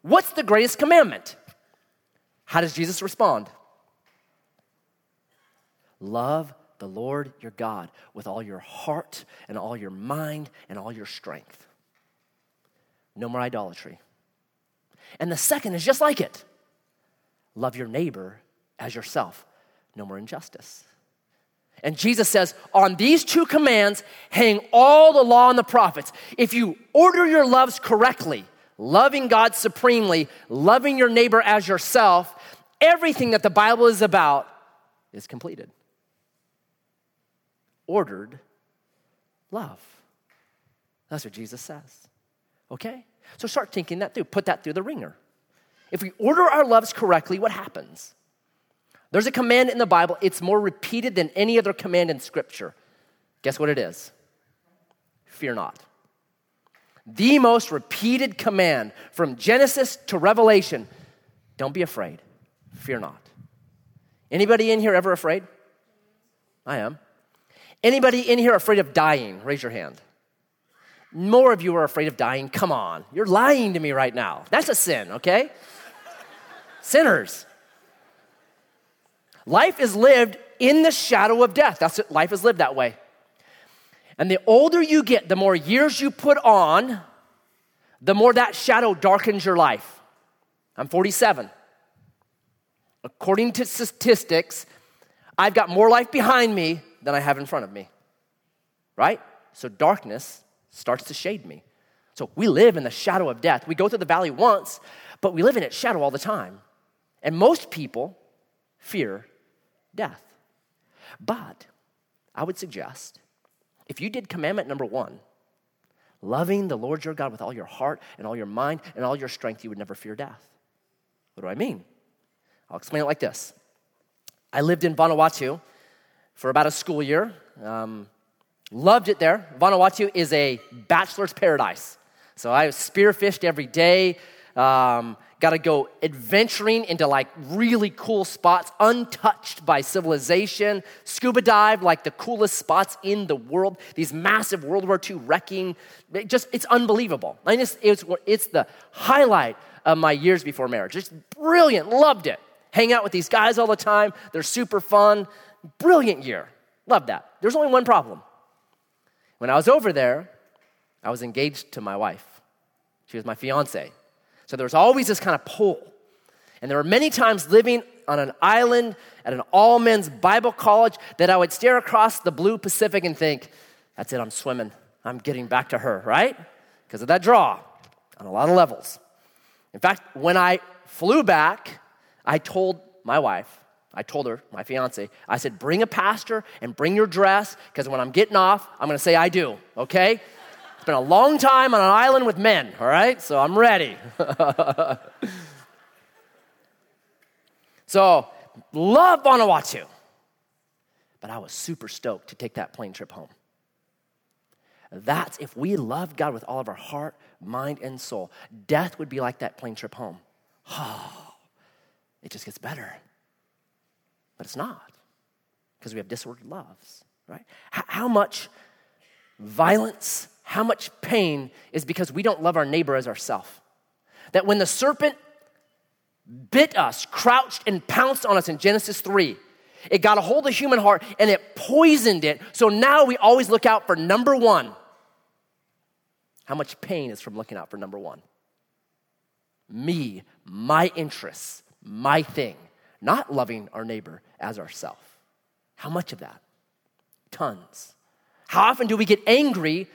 what's 0.01 0.31
the 0.31 0.43
greatest 0.43 0.79
commandment? 0.79 1.35
How 2.45 2.61
does 2.61 2.73
Jesus 2.73 3.01
respond? 3.01 3.49
Love 5.99 6.53
the 6.79 6.88
Lord 6.88 7.33
your 7.41 7.51
God 7.51 7.89
with 8.13 8.25
all 8.25 8.41
your 8.41 8.59
heart 8.59 9.25
and 9.47 9.57
all 9.57 9.75
your 9.75 9.89
mind 9.89 10.49
and 10.69 10.79
all 10.79 10.91
your 10.91 11.05
strength. 11.05 11.67
No 13.15 13.27
more 13.29 13.41
idolatry. 13.41 13.99
And 15.19 15.31
the 15.31 15.38
second 15.38 15.73
is 15.73 15.83
just 15.83 16.01
like 16.01 16.21
it 16.21 16.43
love 17.55 17.75
your 17.75 17.88
neighbor 17.88 18.39
as 18.77 18.95
yourself. 18.95 19.45
No 19.95 20.05
more 20.05 20.17
injustice. 20.17 20.85
And 21.83 21.97
Jesus 21.97 22.29
says, 22.29 22.53
on 22.73 22.95
these 22.95 23.23
two 23.25 23.45
commands 23.45 24.03
hang 24.29 24.59
all 24.71 25.13
the 25.13 25.23
law 25.23 25.49
and 25.49 25.57
the 25.57 25.63
prophets. 25.63 26.12
If 26.38 26.53
you 26.53 26.77
order 26.93 27.25
your 27.25 27.45
loves 27.45 27.79
correctly, 27.79 28.45
loving 28.77 29.27
God 29.27 29.55
supremely, 29.55 30.29
loving 30.47 30.97
your 30.97 31.09
neighbor 31.09 31.41
as 31.41 31.67
yourself, 31.67 32.33
everything 32.79 33.31
that 33.31 33.43
the 33.43 33.49
Bible 33.49 33.88
is 33.88 34.01
about 34.01 34.47
is 35.12 35.27
completed. 35.27 35.71
Ordered 37.89 38.38
love. 39.49 39.82
That's 41.10 41.25
what 41.25 41.34
Jesus 41.34 41.60
says. 41.60 42.08
Okay? 42.69 43.04
So 43.38 43.47
start 43.47 43.71
thinking 43.71 43.97
that 43.99 44.13
through. 44.13 44.25
Put 44.25 44.45
that 44.45 44.63
through 44.63 44.73
the 44.73 44.84
ringer. 44.84 45.15
If 45.91 46.04
we 46.04 46.12
order 46.19 46.43
our 46.43 46.63
loves 46.63 46.93
correctly, 46.93 47.39
what 47.39 47.52
happens? 47.52 48.13
There's 49.10 49.25
a 49.25 49.32
command 49.32 49.71
in 49.71 49.80
the 49.80 49.88
Bible, 49.88 50.19
it's 50.21 50.39
more 50.39 50.62
repeated 50.62 51.15
than 51.15 51.32
any 51.32 51.58
other 51.58 51.73
command 51.73 52.12
in 52.12 52.19
Scripture. 52.19 52.75
Guess 53.41 53.58
what 53.58 53.69
it 53.69 53.80
is? 53.80 54.12
Fear 55.25 55.56
not. 55.56 55.80
The 57.08 57.39
most 57.39 57.71
repeated 57.71 58.38
command 58.38 58.91
from 59.12 59.36
Genesis 59.36 59.97
to 60.06 60.19
Revelation 60.19 60.88
don't 61.58 61.73
be 61.73 61.82
afraid. 61.82 62.21
Fear 62.75 62.99
not. 62.99 63.19
Anybody 64.30 64.69
in 64.69 64.80
here 64.80 64.93
ever 64.93 65.12
afraid? 65.12 65.41
I 66.67 66.78
am. 66.78 66.99
Anybody 67.83 68.21
in 68.21 68.39
here 68.39 68.55
afraid 68.55 68.79
of 68.79 68.93
dying? 68.93 69.43
Raise 69.43 69.63
your 69.63 69.71
hand. 69.71 70.01
More 71.11 71.53
of 71.53 71.61
you 71.61 71.75
are 71.75 71.83
afraid 71.83 72.07
of 72.07 72.17
dying. 72.17 72.49
Come 72.49 72.71
on. 72.71 73.03
You're 73.13 73.25
lying 73.25 73.73
to 73.73 73.79
me 73.79 73.91
right 73.91 74.13
now. 74.13 74.43
That's 74.49 74.69
a 74.69 74.75
sin, 74.75 75.11
okay? 75.13 75.49
Sinners. 76.81 77.45
Life 79.45 79.79
is 79.79 79.95
lived 79.95 80.37
in 80.59 80.83
the 80.83 80.91
shadow 80.91 81.41
of 81.43 81.53
death. 81.53 81.79
That's 81.79 81.99
it. 81.99 82.11
Life 82.11 82.31
is 82.31 82.43
lived 82.43 82.59
that 82.59 82.75
way. 82.75 82.95
And 84.17 84.29
the 84.29 84.39
older 84.45 84.81
you 84.81 85.01
get, 85.01 85.29
the 85.29 85.35
more 85.35 85.55
years 85.55 85.99
you 85.99 86.11
put 86.11 86.37
on, 86.37 86.99
the 88.01 88.13
more 88.13 88.33
that 88.33 88.53
shadow 88.53 88.93
darkens 88.93 89.45
your 89.45 89.55
life. 89.55 90.01
I'm 90.75 90.89
47. 90.89 91.49
According 93.03 93.53
to 93.53 93.65
statistics, 93.65 94.65
I've 95.37 95.53
got 95.53 95.69
more 95.69 95.89
life 95.89 96.11
behind 96.11 96.53
me 96.53 96.81
than 97.01 97.15
I 97.15 97.19
have 97.19 97.38
in 97.38 97.45
front 97.45 97.65
of 97.65 97.71
me. 97.71 97.89
Right? 98.95 99.21
So 99.53 99.69
darkness 99.69 100.43
starts 100.69 101.05
to 101.05 101.13
shade 101.13 101.45
me. 101.45 101.63
So 102.13 102.29
we 102.35 102.47
live 102.47 102.75
in 102.75 102.83
the 102.83 102.89
shadow 102.89 103.29
of 103.29 103.41
death. 103.41 103.67
We 103.67 103.75
go 103.75 103.88
through 103.88 103.99
the 103.99 104.05
valley 104.05 104.29
once, 104.29 104.79
but 105.21 105.33
we 105.33 105.43
live 105.43 105.57
in 105.57 105.63
its 105.63 105.75
shadow 105.75 106.01
all 106.01 106.12
the 106.12 106.19
time. 106.19 106.59
And 107.23 107.38
most 107.38 107.71
people 107.71 108.17
fear 108.77 109.25
death. 109.95 110.21
But 111.19 111.65
I 112.35 112.43
would 112.43 112.57
suggest 112.57 113.19
if 113.88 114.01
you 114.01 114.09
did 114.09 114.29
commandment 114.29 114.67
number 114.67 114.85
one, 114.85 115.19
loving 116.21 116.67
the 116.67 116.77
Lord 116.77 117.05
your 117.05 117.13
God 117.13 117.31
with 117.31 117.41
all 117.41 117.53
your 117.53 117.65
heart 117.65 118.01
and 118.17 118.27
all 118.27 118.35
your 118.35 118.45
mind 118.45 118.81
and 118.95 119.03
all 119.03 119.15
your 119.15 119.27
strength, 119.27 119.63
you 119.63 119.69
would 119.69 119.79
never 119.79 119.95
fear 119.95 120.15
death. 120.15 120.47
What 121.33 121.43
do 121.43 121.47
I 121.47 121.55
mean? 121.55 121.83
I'll 122.69 122.77
explain 122.77 123.01
it 123.01 123.05
like 123.05 123.19
this 123.19 123.53
I 124.51 124.62
lived 124.62 124.83
in 124.83 124.95
Vanuatu 124.95 125.62
for 126.39 126.49
about 126.49 126.65
a 126.65 126.71
school 126.71 127.04
year. 127.04 127.34
Um, 127.62 128.08
loved 128.71 129.10
it 129.10 129.19
there. 129.19 129.45
Vanuatu 129.60 130.10
is 130.13 130.32
a 130.32 130.62
bachelor's 130.88 131.34
paradise. 131.34 131.97
So 132.38 132.49
I 132.49 132.67
spearfished 132.67 133.43
every 133.43 133.65
day. 133.65 134.17
Um, 134.56 135.17
got 135.41 135.49
to 135.49 135.58
go 135.58 135.89
adventuring 136.02 136.86
into 136.86 137.08
like 137.08 137.28
really 137.49 137.89
cool 137.89 138.23
spots, 138.23 138.71
untouched 138.80 139.65
by 139.65 139.82
civilization. 139.82 140.82
Scuba 141.04 141.41
dive, 141.41 141.84
like 141.84 142.06
the 142.06 142.12
coolest 142.12 142.58
spots 142.58 142.97
in 143.04 143.28
the 143.28 143.36
world. 143.36 143.78
These 143.95 144.13
massive 144.13 144.63
World 144.63 144.88
War 144.88 144.97
II 144.97 145.17
wrecking. 145.17 145.75
It 146.13 146.30
just, 146.30 146.47
it's 146.54 146.65
unbelievable. 146.65 147.38
I 147.45 147.56
it's, 147.56 147.78
it's, 147.82 148.06
it's 148.25 148.47
the 148.47 148.65
highlight 148.91 149.58
of 149.84 149.97
my 149.97 150.13
years 150.13 150.45
before 150.45 150.69
marriage. 150.69 150.95
It's 150.95 151.10
brilliant, 151.36 151.89
loved 151.89 152.28
it. 152.28 152.39
Hang 152.71 152.93
out 152.93 153.04
with 153.04 153.12
these 153.12 153.30
guys 153.30 153.58
all 153.58 153.67
the 153.67 153.75
time. 153.75 154.13
They're 154.32 154.43
super 154.43 154.80
fun. 154.80 155.28
Brilliant 155.78 156.24
year. 156.24 156.50
Love 156.88 157.08
that. 157.08 157.32
There's 157.41 157.56
only 157.56 157.72
one 157.72 157.86
problem. 157.86 158.22
When 159.38 159.50
I 159.50 159.56
was 159.56 159.67
over 159.67 159.93
there, 159.93 160.30
I 161.04 161.10
was 161.10 161.22
engaged 161.22 161.72
to 161.74 161.82
my 161.82 161.95
wife. 161.95 162.41
She 163.06 163.17
was 163.17 163.26
my 163.26 163.36
fiance. 163.36 163.91
So 164.45 164.58
there 164.58 164.65
was 164.65 164.74
always 164.74 165.08
this 165.08 165.19
kind 165.19 165.36
of 165.36 165.45
pull. 165.45 165.80
And 166.62 166.69
there 166.69 166.78
were 166.78 166.84
many 166.84 167.10
times 167.10 167.50
living 167.50 167.84
on 168.08 168.19
an 168.19 168.34
island 168.41 168.95
at 169.24 169.34
an 169.34 169.41
all 169.52 169.80
men's 169.80 170.10
Bible 170.10 170.52
college 170.52 170.95
that 171.17 171.30
I 171.30 171.38
would 171.38 171.54
stare 171.54 171.78
across 171.78 172.19
the 172.19 172.32
blue 172.32 172.58
Pacific 172.58 173.06
and 173.06 173.17
think, 173.17 173.50
that's 173.95 174.12
it, 174.12 174.19
I'm 174.19 174.32
swimming. 174.32 174.72
I'm 175.06 175.19
getting 175.19 175.48
back 175.48 175.69
to 175.69 175.78
her, 175.78 176.04
right? 176.06 176.38
Because 176.88 177.02
of 177.02 177.08
that 177.08 177.22
draw 177.22 177.60
on 178.17 178.26
a 178.26 178.32
lot 178.32 178.50
of 178.50 178.56
levels. 178.56 179.00
In 179.74 179.80
fact, 179.80 180.15
when 180.15 180.36
I 180.36 180.60
flew 180.86 181.24
back, 181.24 181.80
I 182.26 182.39
told 182.39 182.82
my 183.04 183.19
wife, 183.19 183.60
I 183.93 184.04
told 184.04 184.28
her, 184.28 184.43
my 184.52 184.63
fiance, 184.63 185.10
I 185.28 185.38
said, 185.38 185.58
bring 185.58 185.82
a 185.82 185.88
pastor 185.88 186.43
and 186.62 186.75
bring 186.75 186.95
your 186.95 187.08
dress, 187.08 187.58
because 187.71 187.89
when 187.89 187.99
I'm 187.99 188.12
getting 188.12 188.36
off, 188.36 188.67
I'm 188.80 188.88
gonna 188.88 188.99
say 188.99 189.15
I 189.15 189.30
do, 189.30 189.58
okay? 189.75 190.21
It's 190.75 190.86
been 190.86 190.95
a 190.95 191.02
long 191.02 191.38
time 191.38 191.73
on 191.73 191.82
an 191.82 191.89
island 191.89 192.25
with 192.25 192.38
men, 192.38 192.71
all 192.80 192.88
right? 192.88 193.21
So 193.21 193.39
I'm 193.39 193.58
ready. 193.58 193.97
so, 197.88 198.28
love 198.73 199.23
Vanuatu. 199.23 199.86
But 201.19 201.32
I 201.32 201.39
was 201.39 201.52
super 201.52 201.88
stoked 201.88 202.30
to 202.30 202.36
take 202.36 202.54
that 202.54 202.73
plane 202.73 202.93
trip 202.93 203.12
home. 203.12 203.28
That's 204.91 205.38
if 205.39 205.56
we 205.56 205.75
love 205.75 206.15
God 206.15 206.34
with 206.34 206.43
all 206.47 206.60
of 206.60 206.67
our 206.67 206.75
heart, 206.75 207.15
mind, 207.41 207.80
and 207.82 207.99
soul, 207.99 208.32
death 208.67 208.97
would 208.99 209.10
be 209.10 209.19
like 209.19 209.39
that 209.39 209.58
plane 209.58 209.75
trip 209.75 209.95
home. 209.95 210.19
Oh, 210.71 211.34
it 212.23 212.32
just 212.32 212.45
gets 212.45 212.58
better. 212.58 212.95
But 214.39 214.47
it's 214.47 214.56
not 214.56 214.91
because 215.78 215.93
we 215.93 215.99
have 215.99 216.08
disordered 216.08 216.47
loves, 216.47 217.04
right? 217.28 217.45
How 217.69 218.08
much 218.08 218.49
violence, 219.38 220.28
how 220.43 220.63
much 220.63 220.89
pain 221.02 221.52
is 221.71 221.86
because 221.86 222.12
we 222.12 222.23
don't 222.23 222.41
love 222.41 222.58
our 222.58 222.65
neighbor 222.65 222.95
as 222.95 223.08
ourself. 223.08 223.62
That 224.32 224.45
when 224.45 224.58
the 224.58 224.65
serpent 224.65 225.15
bit 226.52 226.78
us, 226.78 227.06
crouched 227.06 227.63
and 227.67 227.86
pounced 227.86 228.25
on 228.25 228.38
us 228.38 228.49
in 228.49 228.58
Genesis 228.58 229.02
3, 229.02 229.38
it 229.91 229.99
got 229.99 230.17
a 230.17 230.21
hold 230.21 230.39
of 230.39 230.43
the 230.45 230.52
human 230.52 230.80
heart 230.80 231.04
and 231.19 231.30
it 231.30 231.56
poisoned 231.56 232.25
it. 232.25 232.41
So 232.52 232.69
now 232.69 233.06
we 233.06 233.17
always 233.17 233.49
look 233.49 233.65
out 233.65 233.88
for 233.88 233.95
number 233.95 234.36
one. 234.36 234.73
How 236.45 236.56
much 236.56 236.80
pain 236.82 237.12
is 237.12 237.21
from 237.21 237.36
looking 237.36 237.58
out 237.58 237.69
for 237.69 237.78
number 237.78 237.99
one? 237.99 238.21
Me, 239.69 240.23
my 240.45 240.91
interests, 240.95 241.63
my 241.84 242.23
thing, 242.23 242.56
not 243.01 243.33
loving 243.33 243.69
our 243.73 243.85
neighbor 243.85 244.21
as 244.39 244.59
ourself. 244.59 245.17
How 245.75 245.89
much 245.89 246.13
of 246.13 246.19
that? 246.19 246.41
Tons. 247.31 247.93
How 248.47 248.63
often 248.63 248.88
do 248.88 248.97
we 248.97 249.05
get 249.05 249.21
angry 249.27 249.88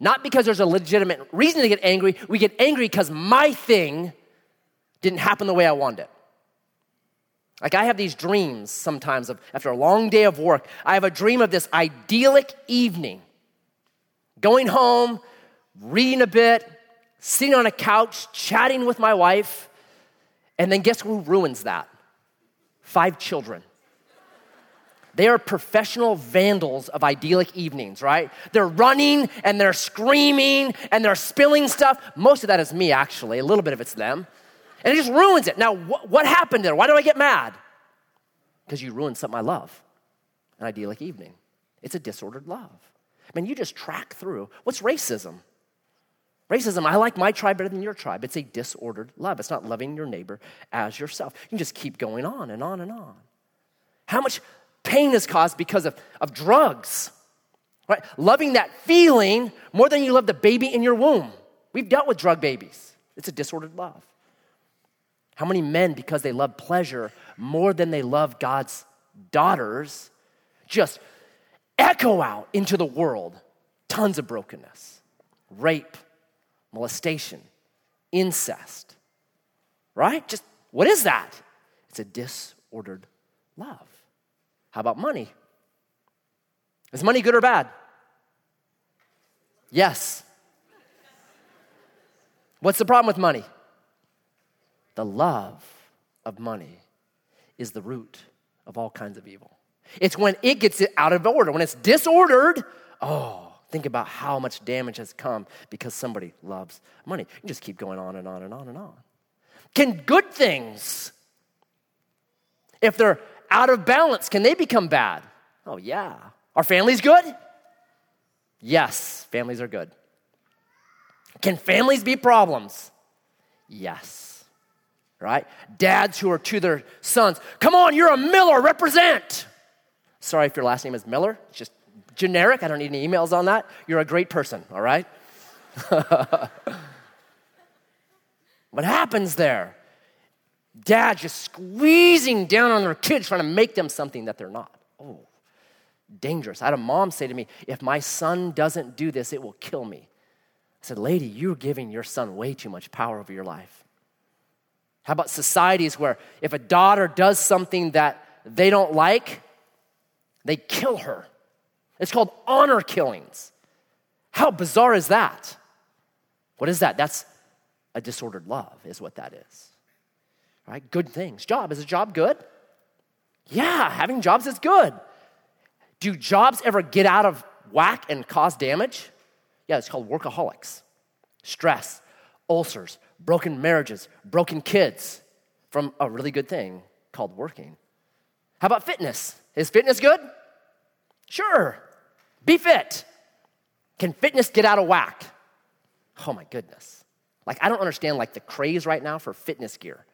not 0.00 0.22
because 0.22 0.44
there's 0.44 0.60
a 0.60 0.66
legitimate 0.66 1.26
reason 1.32 1.62
to 1.62 1.68
get 1.68 1.80
angry. 1.82 2.16
We 2.28 2.38
get 2.38 2.54
angry 2.60 2.84
because 2.84 3.10
my 3.10 3.52
thing 3.52 4.12
didn't 5.00 5.18
happen 5.18 5.46
the 5.46 5.54
way 5.54 5.66
I 5.66 5.72
wanted 5.72 6.02
it. 6.02 6.10
Like 7.60 7.74
I 7.74 7.86
have 7.86 7.96
these 7.96 8.14
dreams 8.14 8.70
sometimes 8.70 9.28
of 9.28 9.40
after 9.52 9.70
a 9.70 9.76
long 9.76 10.10
day 10.10 10.24
of 10.24 10.38
work, 10.38 10.68
I 10.84 10.94
have 10.94 11.02
a 11.02 11.10
dream 11.10 11.40
of 11.40 11.50
this 11.50 11.68
idyllic 11.72 12.54
evening. 12.68 13.20
Going 14.40 14.68
home, 14.68 15.18
reading 15.80 16.22
a 16.22 16.26
bit, 16.28 16.68
sitting 17.18 17.54
on 17.54 17.66
a 17.66 17.72
couch, 17.72 18.30
chatting 18.32 18.86
with 18.86 19.00
my 19.00 19.14
wife, 19.14 19.68
and 20.56 20.70
then 20.70 20.82
guess 20.82 21.00
who 21.00 21.20
ruins 21.20 21.64
that? 21.64 21.88
Five 22.88 23.18
children. 23.18 23.62
They 25.14 25.28
are 25.28 25.36
professional 25.36 26.16
vandals 26.16 26.88
of 26.88 27.04
idyllic 27.04 27.54
evenings, 27.54 28.00
right? 28.00 28.30
They're 28.52 28.66
running 28.66 29.28
and 29.44 29.60
they're 29.60 29.74
screaming 29.74 30.72
and 30.90 31.04
they're 31.04 31.14
spilling 31.14 31.68
stuff. 31.68 32.00
Most 32.16 32.44
of 32.44 32.48
that 32.48 32.60
is 32.60 32.72
me, 32.72 32.90
actually. 32.90 33.40
A 33.40 33.44
little 33.44 33.60
bit 33.60 33.74
of 33.74 33.82
it's 33.82 33.92
them. 33.92 34.26
And 34.82 34.94
it 34.94 34.96
just 34.96 35.12
ruins 35.12 35.48
it. 35.48 35.58
Now, 35.58 35.76
wh- 35.76 36.10
what 36.10 36.24
happened 36.24 36.64
there? 36.64 36.74
Why 36.74 36.86
do 36.86 36.94
I 36.94 37.02
get 37.02 37.18
mad? 37.18 37.52
Because 38.64 38.82
you 38.82 38.94
ruined 38.94 39.18
something 39.18 39.36
I 39.36 39.42
love 39.42 39.82
an 40.58 40.66
idyllic 40.66 41.02
evening. 41.02 41.34
It's 41.82 41.94
a 41.94 42.00
disordered 42.00 42.46
love. 42.46 42.70
I 43.22 43.30
mean, 43.34 43.44
you 43.44 43.54
just 43.54 43.76
track 43.76 44.14
through. 44.14 44.48
What's 44.64 44.80
racism? 44.80 45.40
Racism, 46.50 46.86
I 46.86 46.96
like 46.96 47.18
my 47.18 47.30
tribe 47.30 47.58
better 47.58 47.68
than 47.68 47.82
your 47.82 47.92
tribe. 47.92 48.24
It's 48.24 48.36
a 48.36 48.42
disordered 48.42 49.12
love. 49.18 49.38
It's 49.38 49.50
not 49.50 49.66
loving 49.66 49.96
your 49.96 50.06
neighbor 50.06 50.40
as 50.72 50.98
yourself. 50.98 51.34
You 51.44 51.48
can 51.50 51.58
just 51.58 51.74
keep 51.74 51.98
going 51.98 52.24
on 52.24 52.50
and 52.50 52.62
on 52.62 52.80
and 52.80 52.90
on. 52.90 53.14
How 54.06 54.22
much 54.22 54.40
pain 54.82 55.12
is 55.12 55.26
caused 55.26 55.58
because 55.58 55.84
of, 55.84 55.94
of 56.20 56.32
drugs, 56.32 57.10
right? 57.86 58.02
Loving 58.16 58.54
that 58.54 58.70
feeling 58.80 59.52
more 59.74 59.90
than 59.90 60.02
you 60.02 60.12
love 60.12 60.26
the 60.26 60.34
baby 60.34 60.72
in 60.72 60.82
your 60.82 60.94
womb. 60.94 61.30
We've 61.74 61.88
dealt 61.88 62.06
with 62.08 62.16
drug 62.16 62.40
babies, 62.40 62.94
it's 63.16 63.28
a 63.28 63.32
disordered 63.32 63.76
love. 63.76 64.02
How 65.34 65.44
many 65.44 65.62
men, 65.62 65.92
because 65.92 66.22
they 66.22 66.32
love 66.32 66.56
pleasure 66.56 67.12
more 67.36 67.72
than 67.72 67.90
they 67.90 68.02
love 68.02 68.40
God's 68.40 68.84
daughters, 69.30 70.10
just 70.66 70.98
echo 71.78 72.20
out 72.20 72.48
into 72.52 72.76
the 72.76 72.84
world 72.84 73.38
tons 73.88 74.18
of 74.18 74.26
brokenness, 74.26 75.00
rape, 75.58 75.96
molestation, 76.72 77.40
incest, 78.12 78.96
right? 79.94 80.26
Just 80.28 80.44
what 80.70 80.86
is 80.86 81.04
that? 81.04 81.30
It's 81.88 81.98
a 81.98 82.04
disordered 82.04 83.06
love. 83.56 83.88
How 84.70 84.80
about 84.80 84.98
money? 84.98 85.32
Is 86.92 87.02
money 87.02 87.20
good 87.20 87.34
or 87.34 87.40
bad? 87.40 87.68
Yes. 89.70 90.22
What's 92.60 92.78
the 92.78 92.84
problem 92.84 93.06
with 93.06 93.18
money? 93.18 93.44
The 94.94 95.04
love 95.04 95.64
of 96.24 96.38
money 96.38 96.80
is 97.56 97.70
the 97.72 97.82
root 97.82 98.18
of 98.66 98.76
all 98.76 98.90
kinds 98.90 99.16
of 99.16 99.28
evil. 99.28 99.56
It's 100.00 100.18
when 100.18 100.36
it 100.42 100.58
gets 100.58 100.80
it 100.80 100.92
out 100.96 101.12
of 101.12 101.26
order, 101.26 101.52
when 101.52 101.62
it's 101.62 101.74
disordered. 101.74 102.62
Oh, 103.00 103.47
think 103.70 103.86
about 103.86 104.08
how 104.08 104.38
much 104.38 104.64
damage 104.64 104.96
has 104.96 105.12
come 105.12 105.46
because 105.70 105.94
somebody 105.94 106.32
loves 106.42 106.80
money. 107.04 107.26
You 107.42 107.48
just 107.48 107.60
keep 107.60 107.76
going 107.76 107.98
on 107.98 108.16
and 108.16 108.26
on 108.26 108.42
and 108.42 108.52
on 108.52 108.68
and 108.68 108.78
on. 108.78 108.94
Can 109.74 110.02
good 110.06 110.30
things, 110.32 111.12
if 112.80 112.96
they're 112.96 113.20
out 113.50 113.70
of 113.70 113.84
balance, 113.84 114.28
can 114.28 114.42
they 114.42 114.54
become 114.54 114.88
bad? 114.88 115.22
Oh, 115.66 115.76
yeah. 115.76 116.16
Are 116.56 116.64
families 116.64 117.00
good? 117.00 117.24
Yes, 118.60 119.24
families 119.30 119.60
are 119.60 119.68
good. 119.68 119.90
Can 121.40 121.56
families 121.56 122.02
be 122.02 122.16
problems? 122.16 122.90
Yes. 123.68 124.44
Right? 125.20 125.46
Dads 125.76 126.18
who 126.18 126.30
are 126.30 126.38
to 126.38 126.60
their 126.60 126.82
sons, 127.00 127.40
come 127.60 127.74
on, 127.74 127.94
you're 127.94 128.12
a 128.12 128.16
Miller, 128.16 128.60
represent. 128.60 129.46
Sorry 130.20 130.46
if 130.46 130.56
your 130.56 130.64
last 130.64 130.84
name 130.84 130.94
is 130.94 131.06
Miller, 131.06 131.38
it's 131.48 131.58
just 131.58 131.72
generic. 132.18 132.62
I 132.62 132.68
don't 132.68 132.78
need 132.78 132.92
any 132.92 133.08
emails 133.08 133.32
on 133.32 133.46
that. 133.46 133.64
You're 133.86 134.00
a 134.00 134.04
great 134.04 134.28
person, 134.28 134.62
all 134.70 134.82
right? 134.82 135.06
what 138.70 138.84
happens 138.84 139.36
there? 139.36 139.76
Dad 140.84 141.18
just 141.18 141.42
squeezing 141.42 142.46
down 142.46 142.70
on 142.70 142.82
their 142.82 142.94
kids, 142.94 143.28
trying 143.28 143.40
to 143.40 143.46
make 143.46 143.74
them 143.74 143.88
something 143.88 144.26
that 144.26 144.36
they're 144.38 144.50
not. 144.50 144.70
Oh, 145.00 145.20
dangerous. 146.20 146.62
I 146.62 146.66
had 146.66 146.74
a 146.74 146.76
mom 146.76 147.10
say 147.10 147.26
to 147.26 147.34
me, 147.34 147.46
If 147.66 147.82
my 147.82 147.98
son 147.98 148.52
doesn't 148.52 148.96
do 148.96 149.10
this, 149.10 149.32
it 149.32 149.42
will 149.42 149.54
kill 149.54 149.84
me. 149.84 150.08
I 150.08 150.82
said, 150.82 150.98
Lady, 150.98 151.26
you're 151.26 151.56
giving 151.56 151.90
your 151.90 152.04
son 152.04 152.36
way 152.36 152.54
too 152.54 152.70
much 152.70 152.90
power 152.90 153.18
over 153.18 153.32
your 153.32 153.44
life. 153.44 153.84
How 155.02 155.12
about 155.12 155.30
societies 155.30 155.98
where 155.98 156.18
if 156.42 156.52
a 156.52 156.58
daughter 156.58 157.08
does 157.08 157.38
something 157.38 157.92
that 157.92 158.22
they 158.44 158.70
don't 158.70 158.92
like, 158.92 159.40
they 160.44 160.56
kill 160.56 160.98
her? 160.98 161.26
It's 161.98 162.12
called 162.12 162.30
honor 162.46 162.80
killings. 162.80 163.52
How 164.30 164.50
bizarre 164.50 164.94
is 164.94 165.08
that? 165.08 165.56
What 166.58 166.70
is 166.70 166.80
that? 166.80 166.96
That's 166.96 167.24
a 167.94 168.00
disordered 168.00 168.46
love, 168.46 168.78
is 168.84 169.00
what 169.00 169.16
that 169.16 169.32
is 169.32 169.70
right? 170.68 170.88
Good 170.90 171.08
things. 171.08 171.44
Job, 171.46 171.72
is 171.72 171.78
a 171.78 171.84
job 171.84 172.14
good? 172.14 172.36
Yeah, 173.46 173.90
having 173.90 174.20
jobs 174.20 174.46
is 174.46 174.58
good. 174.58 174.92
Do 176.00 176.14
jobs 176.14 176.60
ever 176.64 176.82
get 176.82 177.06
out 177.06 177.24
of 177.24 177.42
whack 177.72 178.04
and 178.08 178.26
cause 178.26 178.56
damage? 178.56 179.08
Yeah, 179.66 179.78
it's 179.78 179.88
called 179.88 180.08
workaholics, 180.08 180.82
stress, 181.42 182.02
ulcers, 182.48 182.98
broken 183.18 183.60
marriages, 183.60 184.08
broken 184.24 184.60
kids 184.60 185.22
from 185.70 185.92
a 185.98 186.08
really 186.08 186.30
good 186.30 186.48
thing 186.48 186.82
called 187.12 187.36
working. 187.36 187.76
How 188.58 188.66
about 188.66 188.84
fitness? 188.84 189.34
Is 189.56 189.70
fitness 189.70 190.00
good? 190.00 190.20
Sure. 191.28 191.82
Be 192.44 192.58
fit. 192.58 193.04
Can 193.98 194.12
fitness 194.12 194.50
get 194.50 194.64
out 194.64 194.78
of 194.78 194.86
whack? 194.86 195.24
Oh 196.26 196.32
my 196.32 196.44
goodness. 196.50 197.04
Like, 197.46 197.58
I 197.60 197.68
don't 197.68 197.80
understand 197.80 198.18
like 198.18 198.34
the 198.34 198.40
craze 198.40 198.86
right 198.86 199.02
now 199.02 199.18
for 199.18 199.32
fitness 199.32 199.76
gear. 199.76 200.04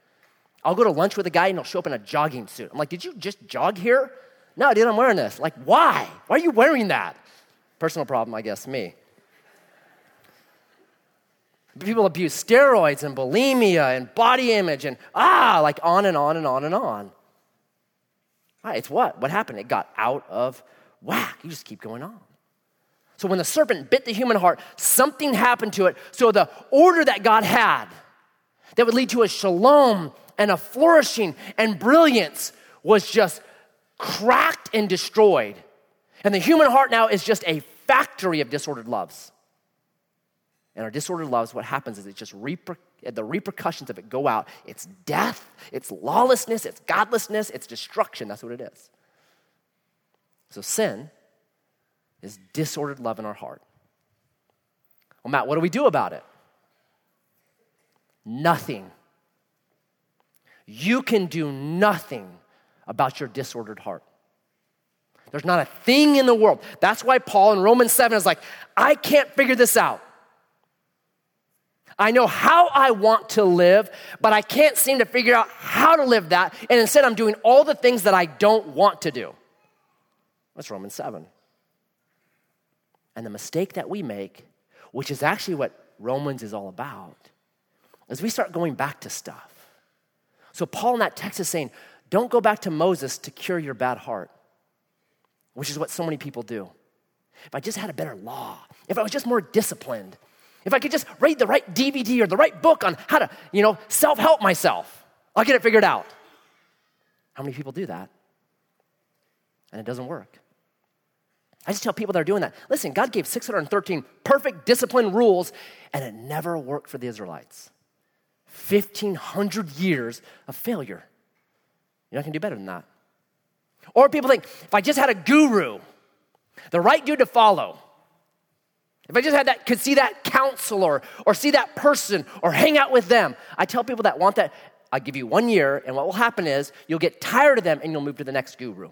I'll 0.64 0.74
go 0.74 0.84
to 0.84 0.90
lunch 0.90 1.16
with 1.16 1.26
a 1.26 1.30
guy 1.30 1.48
and 1.48 1.58
he'll 1.58 1.64
show 1.64 1.78
up 1.78 1.86
in 1.86 1.92
a 1.92 1.98
jogging 1.98 2.46
suit. 2.46 2.70
I'm 2.72 2.78
like, 2.78 2.88
did 2.88 3.04
you 3.04 3.14
just 3.14 3.44
jog 3.46 3.76
here? 3.76 4.10
No, 4.56 4.72
dude, 4.72 4.86
I'm 4.86 4.96
wearing 4.96 5.16
this. 5.16 5.38
Like, 5.38 5.54
why? 5.64 6.08
Why 6.26 6.36
are 6.36 6.40
you 6.40 6.50
wearing 6.50 6.88
that? 6.88 7.16
Personal 7.78 8.06
problem, 8.06 8.34
I 8.34 8.42
guess, 8.42 8.66
me. 8.66 8.94
People 11.80 12.06
abuse 12.06 12.32
steroids 12.32 13.02
and 13.02 13.16
bulimia 13.16 13.96
and 13.96 14.14
body 14.14 14.52
image 14.52 14.84
and 14.84 14.96
ah, 15.14 15.58
like 15.60 15.80
on 15.82 16.06
and 16.06 16.16
on 16.16 16.36
and 16.36 16.46
on 16.46 16.64
and 16.64 16.74
on. 16.74 17.10
Right, 18.62 18.78
it's 18.78 18.88
what? 18.88 19.20
What 19.20 19.32
happened? 19.32 19.58
It 19.58 19.68
got 19.68 19.90
out 19.96 20.24
of 20.30 20.62
whack. 21.04 21.38
You 21.42 21.50
just 21.50 21.64
keep 21.64 21.80
going 21.80 22.02
on. 22.02 22.18
So 23.16 23.28
when 23.28 23.38
the 23.38 23.44
serpent 23.44 23.90
bit 23.90 24.04
the 24.04 24.12
human 24.12 24.36
heart, 24.36 24.60
something 24.76 25.34
happened 25.34 25.74
to 25.74 25.86
it. 25.86 25.96
So 26.10 26.32
the 26.32 26.50
order 26.70 27.04
that 27.04 27.22
God 27.22 27.44
had 27.44 27.86
that 28.76 28.86
would 28.86 28.94
lead 28.94 29.10
to 29.10 29.22
a 29.22 29.28
shalom 29.28 30.12
and 30.36 30.50
a 30.50 30.56
flourishing 30.56 31.36
and 31.56 31.78
brilliance 31.78 32.52
was 32.82 33.08
just 33.10 33.40
cracked 33.98 34.70
and 34.74 34.88
destroyed. 34.88 35.54
And 36.24 36.34
the 36.34 36.38
human 36.38 36.70
heart 36.70 36.90
now 36.90 37.08
is 37.08 37.22
just 37.22 37.44
a 37.46 37.60
factory 37.86 38.40
of 38.40 38.50
disordered 38.50 38.88
loves. 38.88 39.30
And 40.74 40.82
our 40.84 40.90
disordered 40.90 41.28
loves, 41.28 41.54
what 41.54 41.64
happens 41.64 41.98
is 41.98 42.06
it 42.06 42.16
just 42.16 42.34
reper- 42.38 42.76
the 43.02 43.22
repercussions 43.22 43.90
of 43.90 43.98
it 43.98 44.08
go 44.08 44.26
out. 44.26 44.48
It's 44.66 44.86
death, 45.06 45.48
it's 45.70 45.92
lawlessness, 45.92 46.66
it's 46.66 46.80
godlessness, 46.80 47.50
it's 47.50 47.66
destruction. 47.66 48.26
That's 48.26 48.42
what 48.42 48.52
it 48.52 48.60
is. 48.60 48.90
So 50.54 50.60
sin 50.60 51.10
is 52.22 52.38
disordered 52.52 53.00
love 53.00 53.18
in 53.18 53.24
our 53.24 53.34
heart. 53.34 53.60
Well, 55.24 55.32
Matt, 55.32 55.48
what 55.48 55.56
do 55.56 55.60
we 55.60 55.68
do 55.68 55.86
about 55.86 56.12
it? 56.12 56.22
Nothing. 58.24 58.88
You 60.64 61.02
can 61.02 61.26
do 61.26 61.50
nothing 61.50 62.30
about 62.86 63.18
your 63.18 63.28
disordered 63.28 63.80
heart. 63.80 64.04
There's 65.32 65.44
not 65.44 65.58
a 65.58 65.64
thing 65.64 66.14
in 66.14 66.26
the 66.26 66.36
world. 66.36 66.62
That's 66.78 67.02
why 67.02 67.18
Paul 67.18 67.54
in 67.54 67.58
Romans 67.58 67.90
7 67.90 68.16
is 68.16 68.24
like, 68.24 68.38
I 68.76 68.94
can't 68.94 69.28
figure 69.32 69.56
this 69.56 69.76
out. 69.76 70.04
I 71.98 72.12
know 72.12 72.28
how 72.28 72.68
I 72.68 72.92
want 72.92 73.30
to 73.30 73.42
live, 73.42 73.90
but 74.20 74.32
I 74.32 74.40
can't 74.40 74.76
seem 74.76 75.00
to 75.00 75.04
figure 75.04 75.34
out 75.34 75.48
how 75.48 75.96
to 75.96 76.04
live 76.04 76.28
that. 76.28 76.54
And 76.70 76.78
instead, 76.78 77.04
I'm 77.04 77.16
doing 77.16 77.34
all 77.42 77.64
the 77.64 77.74
things 77.74 78.04
that 78.04 78.14
I 78.14 78.26
don't 78.26 78.68
want 78.68 79.02
to 79.02 79.10
do. 79.10 79.34
That's 80.54 80.70
Romans 80.70 80.94
7. 80.94 81.26
And 83.16 83.26
the 83.26 83.30
mistake 83.30 83.74
that 83.74 83.88
we 83.88 84.02
make, 84.02 84.46
which 84.92 85.10
is 85.10 85.22
actually 85.22 85.54
what 85.54 85.72
Romans 85.98 86.42
is 86.42 86.52
all 86.54 86.68
about, 86.68 87.30
is 88.08 88.22
we 88.22 88.28
start 88.28 88.52
going 88.52 88.74
back 88.74 89.00
to 89.00 89.10
stuff. 89.10 89.50
So, 90.52 90.66
Paul 90.66 90.94
in 90.94 91.00
that 91.00 91.16
text 91.16 91.40
is 91.40 91.48
saying, 91.48 91.70
don't 92.10 92.30
go 92.30 92.40
back 92.40 92.60
to 92.60 92.70
Moses 92.70 93.18
to 93.18 93.30
cure 93.30 93.58
your 93.58 93.74
bad 93.74 93.98
heart, 93.98 94.30
which 95.54 95.70
is 95.70 95.78
what 95.78 95.90
so 95.90 96.04
many 96.04 96.16
people 96.16 96.42
do. 96.42 96.70
If 97.46 97.54
I 97.54 97.60
just 97.60 97.76
had 97.76 97.90
a 97.90 97.92
better 97.92 98.14
law, 98.14 98.58
if 98.88 98.98
I 98.98 99.02
was 99.02 99.10
just 99.10 99.26
more 99.26 99.40
disciplined, 99.40 100.16
if 100.64 100.72
I 100.72 100.78
could 100.78 100.92
just 100.92 101.06
read 101.20 101.38
the 101.38 101.46
right 101.46 101.74
DVD 101.74 102.20
or 102.20 102.26
the 102.26 102.36
right 102.36 102.62
book 102.62 102.84
on 102.84 102.96
how 103.08 103.18
to, 103.18 103.30
you 103.52 103.62
know, 103.62 103.78
self 103.88 104.18
help 104.18 104.40
myself, 104.40 105.04
I'll 105.34 105.44
get 105.44 105.56
it 105.56 105.62
figured 105.62 105.84
out. 105.84 106.06
How 107.32 107.42
many 107.42 107.54
people 107.54 107.72
do 107.72 107.86
that? 107.86 108.08
And 109.72 109.80
it 109.80 109.84
doesn't 109.84 110.06
work. 110.06 110.38
I 111.66 111.72
just 111.72 111.82
tell 111.82 111.92
people 111.92 112.12
that 112.12 112.20
are 112.20 112.24
doing 112.24 112.42
that 112.42 112.54
listen, 112.68 112.92
God 112.92 113.12
gave 113.12 113.26
613 113.26 114.04
perfect 114.22 114.66
discipline 114.66 115.12
rules, 115.12 115.52
and 115.92 116.04
it 116.04 116.14
never 116.14 116.58
worked 116.58 116.90
for 116.90 116.98
the 116.98 117.06
Israelites. 117.06 117.70
1,500 118.68 119.70
years 119.72 120.22
of 120.46 120.56
failure. 120.56 121.04
You're 122.10 122.18
not 122.18 122.24
gonna 122.24 122.32
do 122.32 122.40
better 122.40 122.54
than 122.54 122.66
that. 122.66 122.84
Or 123.94 124.08
people 124.08 124.30
think, 124.30 124.44
if 124.44 124.72
I 124.72 124.80
just 124.80 124.98
had 124.98 125.10
a 125.10 125.14
guru, 125.14 125.80
the 126.70 126.80
right 126.80 127.04
dude 127.04 127.18
to 127.18 127.26
follow, 127.26 127.78
if 129.08 129.16
I 129.16 129.20
just 129.20 129.36
had 129.36 129.48
that, 129.48 129.66
could 129.66 129.80
see 129.80 129.94
that 129.94 130.24
counselor 130.24 131.02
or 131.26 131.34
see 131.34 131.50
that 131.50 131.76
person 131.76 132.24
or 132.42 132.52
hang 132.52 132.78
out 132.78 132.90
with 132.90 133.08
them, 133.08 133.36
I 133.58 133.66
tell 133.66 133.84
people 133.84 134.04
that 134.04 134.18
want 134.18 134.36
that, 134.36 134.54
I'll 134.90 135.00
give 135.00 135.16
you 135.16 135.26
one 135.26 135.48
year, 135.48 135.82
and 135.86 135.96
what 135.96 136.06
will 136.06 136.12
happen 136.12 136.46
is 136.46 136.72
you'll 136.86 137.00
get 137.00 137.20
tired 137.20 137.58
of 137.58 137.64
them 137.64 137.80
and 137.82 137.92
you'll 137.92 138.00
move 138.00 138.16
to 138.18 138.24
the 138.24 138.32
next 138.32 138.58
guru. 138.58 138.90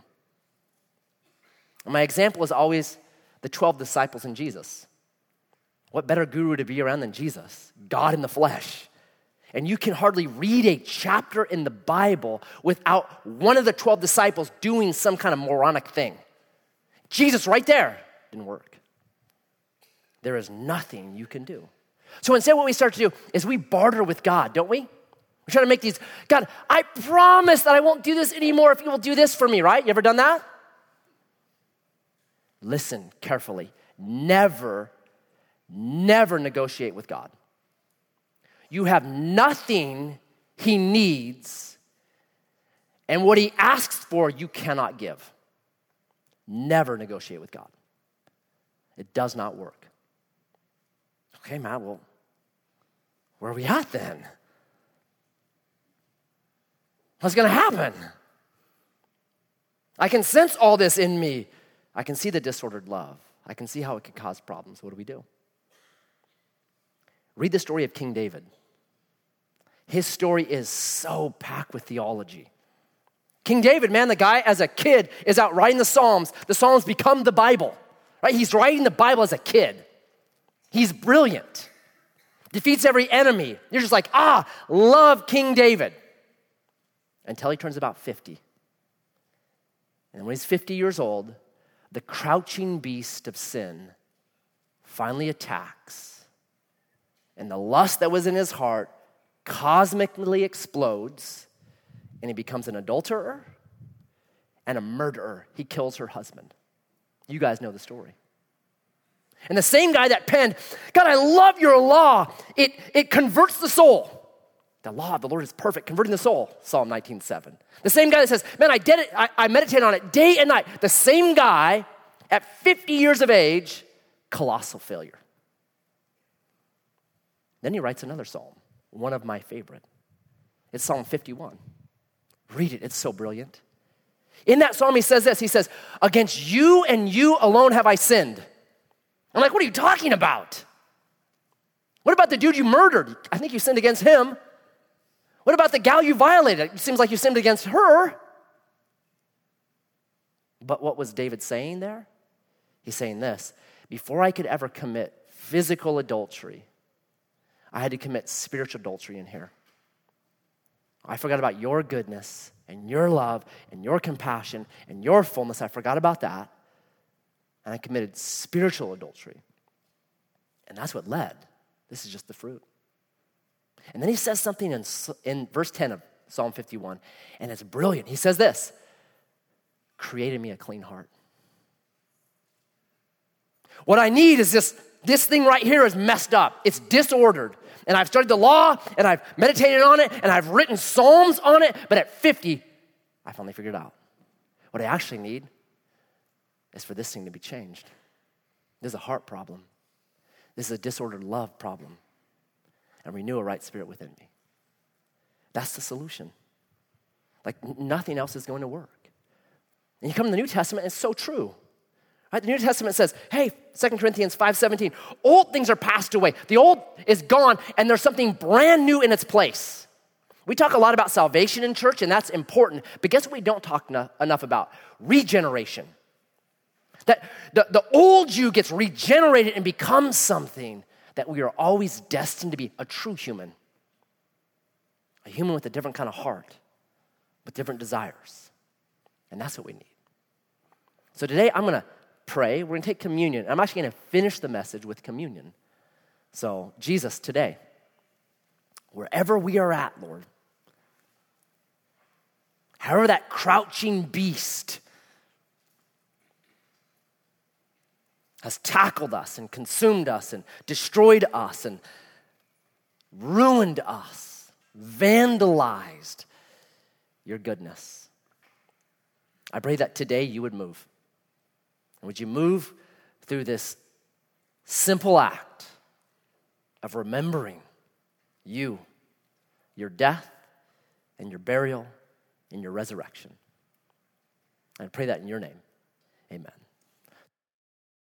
My 1.84 2.02
example 2.02 2.44
is 2.44 2.52
always 2.52 2.98
the 3.40 3.48
12 3.48 3.78
disciples 3.78 4.24
and 4.24 4.36
Jesus. 4.36 4.86
What 5.90 6.06
better 6.06 6.24
guru 6.24 6.56
to 6.56 6.64
be 6.64 6.80
around 6.80 7.00
than 7.00 7.12
Jesus, 7.12 7.72
God 7.88 8.14
in 8.14 8.22
the 8.22 8.28
flesh? 8.28 8.88
And 9.54 9.68
you 9.68 9.76
can 9.76 9.92
hardly 9.92 10.26
read 10.26 10.64
a 10.64 10.76
chapter 10.76 11.44
in 11.44 11.64
the 11.64 11.70
Bible 11.70 12.40
without 12.62 13.26
one 13.26 13.58
of 13.58 13.64
the 13.64 13.72
12 13.72 14.00
disciples 14.00 14.50
doing 14.60 14.92
some 14.92 15.16
kind 15.16 15.34
of 15.34 15.38
moronic 15.38 15.88
thing. 15.88 16.16
Jesus, 17.10 17.46
right 17.46 17.66
there, 17.66 18.00
didn't 18.30 18.46
work. 18.46 18.78
There 20.22 20.36
is 20.36 20.48
nothing 20.48 21.14
you 21.16 21.26
can 21.26 21.44
do. 21.44 21.68
So 22.22 22.34
instead, 22.34 22.54
what 22.54 22.64
we 22.64 22.72
start 22.72 22.94
to 22.94 22.98
do 22.98 23.12
is 23.34 23.44
we 23.44 23.58
barter 23.58 24.02
with 24.02 24.22
God, 24.22 24.54
don't 24.54 24.68
we? 24.68 24.80
We 24.80 25.50
try 25.50 25.60
to 25.60 25.68
make 25.68 25.80
these, 25.80 25.98
God, 26.28 26.46
I 26.70 26.82
promise 26.82 27.62
that 27.62 27.74
I 27.74 27.80
won't 27.80 28.02
do 28.02 28.14
this 28.14 28.32
anymore 28.32 28.72
if 28.72 28.80
you 28.80 28.90
will 28.90 28.98
do 28.98 29.14
this 29.14 29.34
for 29.34 29.48
me, 29.48 29.60
right? 29.60 29.84
You 29.84 29.90
ever 29.90 30.02
done 30.02 30.16
that? 30.16 30.42
Listen 32.62 33.12
carefully. 33.20 33.72
Never, 33.98 34.90
never 35.68 36.38
negotiate 36.38 36.94
with 36.94 37.06
God. 37.06 37.30
You 38.70 38.84
have 38.84 39.04
nothing 39.04 40.18
He 40.56 40.78
needs, 40.78 41.76
and 43.08 43.24
what 43.24 43.36
He 43.36 43.52
asks 43.58 43.96
for, 43.96 44.30
you 44.30 44.48
cannot 44.48 44.96
give. 44.96 45.32
Never 46.46 46.96
negotiate 46.96 47.40
with 47.40 47.50
God. 47.50 47.68
It 48.96 49.12
does 49.12 49.36
not 49.36 49.56
work. 49.56 49.86
Okay, 51.38 51.58
Matt, 51.58 51.80
well, 51.80 52.00
where 53.38 53.50
are 53.50 53.54
we 53.54 53.64
at 53.64 53.90
then? 53.90 54.24
What's 57.20 57.34
going 57.34 57.48
to 57.48 57.54
happen? 57.54 57.92
I 59.98 60.08
can 60.08 60.22
sense 60.22 60.56
all 60.56 60.76
this 60.76 60.98
in 60.98 61.18
me. 61.18 61.48
I 61.94 62.02
can 62.02 62.14
see 62.14 62.30
the 62.30 62.40
disordered 62.40 62.88
love. 62.88 63.18
I 63.46 63.54
can 63.54 63.66
see 63.66 63.82
how 63.82 63.96
it 63.96 64.04
could 64.04 64.14
cause 64.14 64.40
problems. 64.40 64.82
What 64.82 64.90
do 64.90 64.96
we 64.96 65.04
do? 65.04 65.24
Read 67.36 67.52
the 67.52 67.58
story 67.58 67.84
of 67.84 67.94
King 67.94 68.12
David. 68.12 68.44
His 69.86 70.06
story 70.06 70.44
is 70.44 70.68
so 70.68 71.34
packed 71.38 71.74
with 71.74 71.84
theology. 71.84 72.48
King 73.44 73.60
David, 73.60 73.90
man, 73.90 74.08
the 74.08 74.16
guy 74.16 74.40
as 74.40 74.60
a 74.60 74.68
kid 74.68 75.08
is 75.26 75.38
out 75.38 75.54
writing 75.54 75.78
the 75.78 75.84
Psalms. 75.84 76.32
The 76.46 76.54
Psalms 76.54 76.84
become 76.84 77.24
the 77.24 77.32
Bible, 77.32 77.76
right? 78.22 78.34
He's 78.34 78.54
writing 78.54 78.84
the 78.84 78.90
Bible 78.90 79.22
as 79.22 79.32
a 79.32 79.38
kid. 79.38 79.84
He's 80.70 80.92
brilliant, 80.92 81.68
defeats 82.52 82.84
every 82.84 83.10
enemy. 83.10 83.58
You're 83.70 83.80
just 83.82 83.92
like, 83.92 84.08
ah, 84.14 84.46
love 84.68 85.26
King 85.26 85.54
David. 85.54 85.92
Until 87.24 87.50
he 87.50 87.56
turns 87.56 87.76
about 87.76 87.98
50. 87.98 88.38
And 90.14 90.24
when 90.24 90.32
he's 90.32 90.44
50 90.44 90.74
years 90.74 90.98
old, 90.98 91.34
the 91.92 92.00
crouching 92.00 92.78
beast 92.78 93.28
of 93.28 93.36
sin 93.36 93.90
finally 94.82 95.28
attacks. 95.28 96.24
And 97.36 97.50
the 97.50 97.58
lust 97.58 98.00
that 98.00 98.10
was 98.10 98.26
in 98.26 98.34
his 98.34 98.52
heart 98.52 98.90
cosmically 99.44 100.44
explodes, 100.44 101.46
and 102.20 102.28
he 102.28 102.34
becomes 102.34 102.68
an 102.68 102.76
adulterer 102.76 103.44
and 104.66 104.78
a 104.78 104.80
murderer. 104.80 105.46
He 105.54 105.64
kills 105.64 105.96
her 105.96 106.06
husband. 106.06 106.54
You 107.28 107.38
guys 107.38 107.60
know 107.60 107.72
the 107.72 107.78
story. 107.78 108.14
And 109.48 109.58
the 109.58 109.62
same 109.62 109.92
guy 109.92 110.08
that 110.08 110.26
penned, 110.26 110.54
God, 110.92 111.06
I 111.06 111.14
love 111.16 111.58
your 111.58 111.78
law, 111.78 112.32
it, 112.56 112.72
it 112.94 113.10
converts 113.10 113.58
the 113.58 113.68
soul. 113.68 114.21
The 114.82 114.90
law 114.90 115.14
of 115.14 115.20
the 115.20 115.28
Lord 115.28 115.44
is 115.44 115.52
perfect, 115.52 115.86
converting 115.86 116.10
the 116.10 116.18
soul, 116.18 116.50
Psalm 116.62 116.88
19.7. 116.88 117.56
The 117.82 117.90
same 117.90 118.10
guy 118.10 118.20
that 118.20 118.28
says, 118.28 118.44
man, 118.58 118.70
I 118.70 118.78
did 118.78 118.98
it, 118.98 119.10
I, 119.16 119.28
I 119.38 119.48
meditate 119.48 119.82
on 119.82 119.94
it 119.94 120.12
day 120.12 120.38
and 120.38 120.48
night. 120.48 120.66
The 120.80 120.88
same 120.88 121.34
guy 121.34 121.86
at 122.30 122.44
50 122.62 122.92
years 122.92 123.22
of 123.22 123.30
age, 123.30 123.84
colossal 124.30 124.80
failure. 124.80 125.18
Then 127.60 127.74
he 127.74 127.80
writes 127.80 128.02
another 128.02 128.24
psalm, 128.24 128.54
one 128.90 129.12
of 129.12 129.24
my 129.24 129.38
favorite. 129.38 129.84
It's 130.72 130.82
Psalm 130.82 131.04
51. 131.04 131.58
Read 132.54 132.72
it, 132.72 132.82
it's 132.82 132.96
so 132.96 133.12
brilliant. 133.12 133.60
In 134.46 134.58
that 134.58 134.74
psalm, 134.74 134.96
he 134.96 135.00
says 135.02 135.24
this 135.24 135.38
He 135.38 135.46
says, 135.46 135.68
Against 136.00 136.50
you 136.50 136.84
and 136.84 137.08
you 137.08 137.36
alone 137.40 137.72
have 137.72 137.86
I 137.86 137.94
sinned. 137.94 138.42
I'm 139.34 139.40
like, 139.40 139.52
What 139.52 139.62
are 139.62 139.66
you 139.66 139.70
talking 139.70 140.12
about? 140.12 140.64
What 142.02 142.12
about 142.14 142.30
the 142.30 142.36
dude 142.36 142.56
you 142.56 142.64
murdered? 142.64 143.16
I 143.30 143.38
think 143.38 143.52
you 143.52 143.60
sinned 143.60 143.78
against 143.78 144.02
him. 144.02 144.36
What 145.44 145.54
about 145.54 145.72
the 145.72 145.78
gal 145.78 146.02
you 146.02 146.14
violated? 146.14 146.72
It 146.74 146.80
seems 146.80 146.98
like 146.98 147.10
you 147.10 147.16
sinned 147.16 147.36
against 147.36 147.66
her. 147.66 148.14
But 150.60 150.82
what 150.82 150.96
was 150.96 151.12
David 151.12 151.42
saying 151.42 151.80
there? 151.80 152.06
He's 152.84 152.94
saying 152.94 153.20
this 153.20 153.52
before 153.88 154.22
I 154.22 154.30
could 154.30 154.46
ever 154.46 154.68
commit 154.68 155.12
physical 155.28 155.98
adultery, 155.98 156.64
I 157.72 157.80
had 157.80 157.90
to 157.90 157.98
commit 157.98 158.28
spiritual 158.28 158.80
adultery 158.80 159.18
in 159.18 159.26
here. 159.26 159.50
I 161.04 161.16
forgot 161.16 161.38
about 161.38 161.60
your 161.60 161.82
goodness 161.82 162.52
and 162.68 162.88
your 162.88 163.10
love 163.10 163.44
and 163.70 163.84
your 163.84 163.98
compassion 163.98 164.66
and 164.88 165.02
your 165.02 165.24
fullness. 165.24 165.60
I 165.60 165.68
forgot 165.68 165.98
about 165.98 166.20
that. 166.20 166.48
And 167.64 167.74
I 167.74 167.78
committed 167.78 168.16
spiritual 168.16 168.92
adultery. 168.92 169.42
And 170.68 170.78
that's 170.78 170.94
what 170.94 171.08
led. 171.08 171.36
This 171.90 172.06
is 172.06 172.12
just 172.12 172.28
the 172.28 172.34
fruit. 172.34 172.62
And 173.92 174.02
then 174.02 174.08
he 174.08 174.16
says 174.16 174.40
something 174.40 174.72
in, 174.72 174.84
in 175.24 175.48
verse 175.52 175.70
10 175.70 175.92
of 175.92 176.02
Psalm 176.28 176.52
51, 176.52 176.98
and 177.40 177.50
it's 177.50 177.62
brilliant. 177.62 178.08
He 178.08 178.16
says 178.16 178.36
this 178.38 178.72
Created 179.98 180.40
me 180.40 180.50
a 180.50 180.56
clean 180.56 180.82
heart. 180.82 181.08
What 183.84 183.98
I 183.98 184.08
need 184.08 184.38
is 184.38 184.52
this, 184.52 184.74
this 185.04 185.26
thing 185.26 185.44
right 185.44 185.62
here 185.62 185.84
is 185.84 185.94
messed 185.94 186.34
up, 186.34 186.60
it's 186.64 186.78
disordered. 186.78 187.56
And 187.86 187.96
I've 187.96 188.06
studied 188.06 188.28
the 188.28 188.36
law 188.36 188.76
and 188.96 189.08
I've 189.08 189.22
meditated 189.36 189.82
on 189.82 189.98
it 189.98 190.12
and 190.12 190.30
I've 190.30 190.48
written 190.50 190.76
Psalms 190.76 191.40
on 191.40 191.64
it, 191.64 191.74
but 191.88 191.98
at 191.98 192.12
50, 192.12 192.62
I 193.26 193.32
finally 193.32 193.52
figured 193.52 193.74
out. 193.74 193.92
What 194.70 194.80
I 194.80 194.86
actually 194.86 195.18
need 195.18 195.48
is 196.72 196.84
for 196.84 196.94
this 196.94 197.12
thing 197.12 197.24
to 197.24 197.32
be 197.32 197.40
changed. 197.40 197.90
There's 198.80 198.94
a 198.94 198.98
heart 198.98 199.26
problem. 199.26 199.64
This 200.54 200.66
is 200.66 200.72
a 200.72 200.78
disordered 200.78 201.24
love 201.24 201.58
problem 201.58 201.98
and 203.04 203.14
renew 203.14 203.38
a 203.38 203.42
right 203.42 203.62
spirit 203.62 203.86
within 203.86 204.10
me. 204.20 204.28
That's 205.52 205.74
the 205.74 205.80
solution. 205.80 206.30
Like 207.44 207.78
nothing 207.78 208.18
else 208.18 208.36
is 208.36 208.46
going 208.46 208.60
to 208.60 208.68
work. 208.68 209.10
And 210.00 210.10
you 210.10 210.14
come 210.14 210.26
to 210.26 210.30
the 210.30 210.36
New 210.36 210.46
Testament, 210.46 210.86
it's 210.86 210.94
so 210.94 211.12
true. 211.12 211.54
Right? 212.32 212.42
The 212.42 212.48
New 212.48 212.58
Testament 212.58 212.96
says, 212.96 213.14
hey, 213.30 213.50
2 213.78 213.90
Corinthians 213.90 214.34
5:17, 214.34 214.92
old 215.22 215.52
things 215.52 215.68
are 215.68 215.76
passed 215.76 216.14
away. 216.14 216.34
The 216.48 216.56
old 216.56 216.80
is 217.06 217.22
gone, 217.22 217.58
and 217.76 217.88
there's 217.90 218.00
something 218.00 218.32
brand 218.32 218.86
new 218.86 219.02
in 219.02 219.12
its 219.12 219.24
place. 219.24 219.86
We 220.46 220.54
talk 220.54 220.72
a 220.72 220.78
lot 220.78 220.94
about 220.94 221.10
salvation 221.10 221.62
in 221.62 221.74
church, 221.74 222.02
and 222.02 222.10
that's 222.10 222.30
important. 222.30 222.84
But 223.00 223.10
guess 223.10 223.26
what 223.26 223.32
we 223.32 223.40
don't 223.40 223.62
talk 223.62 223.90
no- 223.90 224.08
enough 224.20 224.42
about? 224.42 224.70
Regeneration. 224.98 225.86
That 227.06 227.22
the, 227.52 227.66
the 227.70 227.84
old 227.92 228.34
you 228.34 228.50
gets 228.50 228.70
regenerated 228.70 229.54
and 229.54 229.64
becomes 229.64 230.16
something 230.18 230.84
that 231.14 231.28
we 231.28 231.42
are 231.42 231.50
always 231.50 232.00
destined 232.00 232.52
to 232.52 232.56
be 232.56 232.72
a 232.78 232.84
true 232.84 233.14
human, 233.14 233.52
a 235.26 235.30
human 235.30 235.54
with 235.54 235.66
a 235.66 235.70
different 235.70 235.96
kind 235.96 236.08
of 236.08 236.14
heart, 236.14 236.56
with 237.44 237.54
different 237.54 237.80
desires. 237.80 238.50
And 239.30 239.40
that's 239.40 239.56
what 239.58 239.66
we 239.66 239.72
need. 239.72 239.84
So 241.14 241.26
today 241.26 241.50
I'm 241.54 241.62
going 241.62 241.74
to 241.74 241.84
pray. 242.26 242.62
We're 242.62 242.70
going 242.70 242.82
to 242.82 242.86
take 242.86 242.98
communion. 242.98 243.46
I'm 243.48 243.60
actually 243.60 243.82
going 243.82 243.92
to 243.92 243.98
finish 244.08 244.38
the 244.38 244.48
message 244.48 244.84
with 244.84 245.02
communion. 245.02 245.52
So, 246.32 246.72
Jesus, 246.78 247.18
today, 247.18 247.58
wherever 248.90 249.38
we 249.38 249.58
are 249.58 249.72
at, 249.72 250.00
Lord, 250.02 250.24
however 252.78 253.06
that 253.08 253.28
crouching 253.28 254.02
beast 254.02 254.80
has 258.42 258.58
tackled 258.58 259.14
us 259.14 259.38
and 259.38 259.50
consumed 259.50 260.08
us 260.08 260.32
and 260.32 260.44
destroyed 260.66 261.24
us 261.32 261.64
and 261.64 261.78
ruined 263.16 263.80
us, 263.80 264.52
vandalized 264.78 266.24
your 267.24 267.38
goodness. 267.38 268.08
I 269.52 269.60
pray 269.60 269.76
that 269.76 269.94
today 269.94 270.24
you 270.24 270.42
would 270.42 270.54
move. 270.54 270.86
And 272.00 272.08
would 272.08 272.18
you 272.18 272.26
move 272.26 272.74
through 273.26 273.44
this 273.44 273.76
simple 274.64 275.20
act 275.20 275.66
of 276.82 276.96
remembering 276.96 277.60
you, 278.44 278.80
your 279.76 279.88
death, 279.88 280.28
and 281.20 281.30
your 281.30 281.38
burial, 281.38 281.86
and 282.50 282.60
your 282.60 282.72
resurrection? 282.72 283.30
I 284.80 284.86
pray 284.86 285.06
that 285.06 285.20
in 285.20 285.28
your 285.28 285.38
name. 285.38 285.60
Amen. 286.32 286.61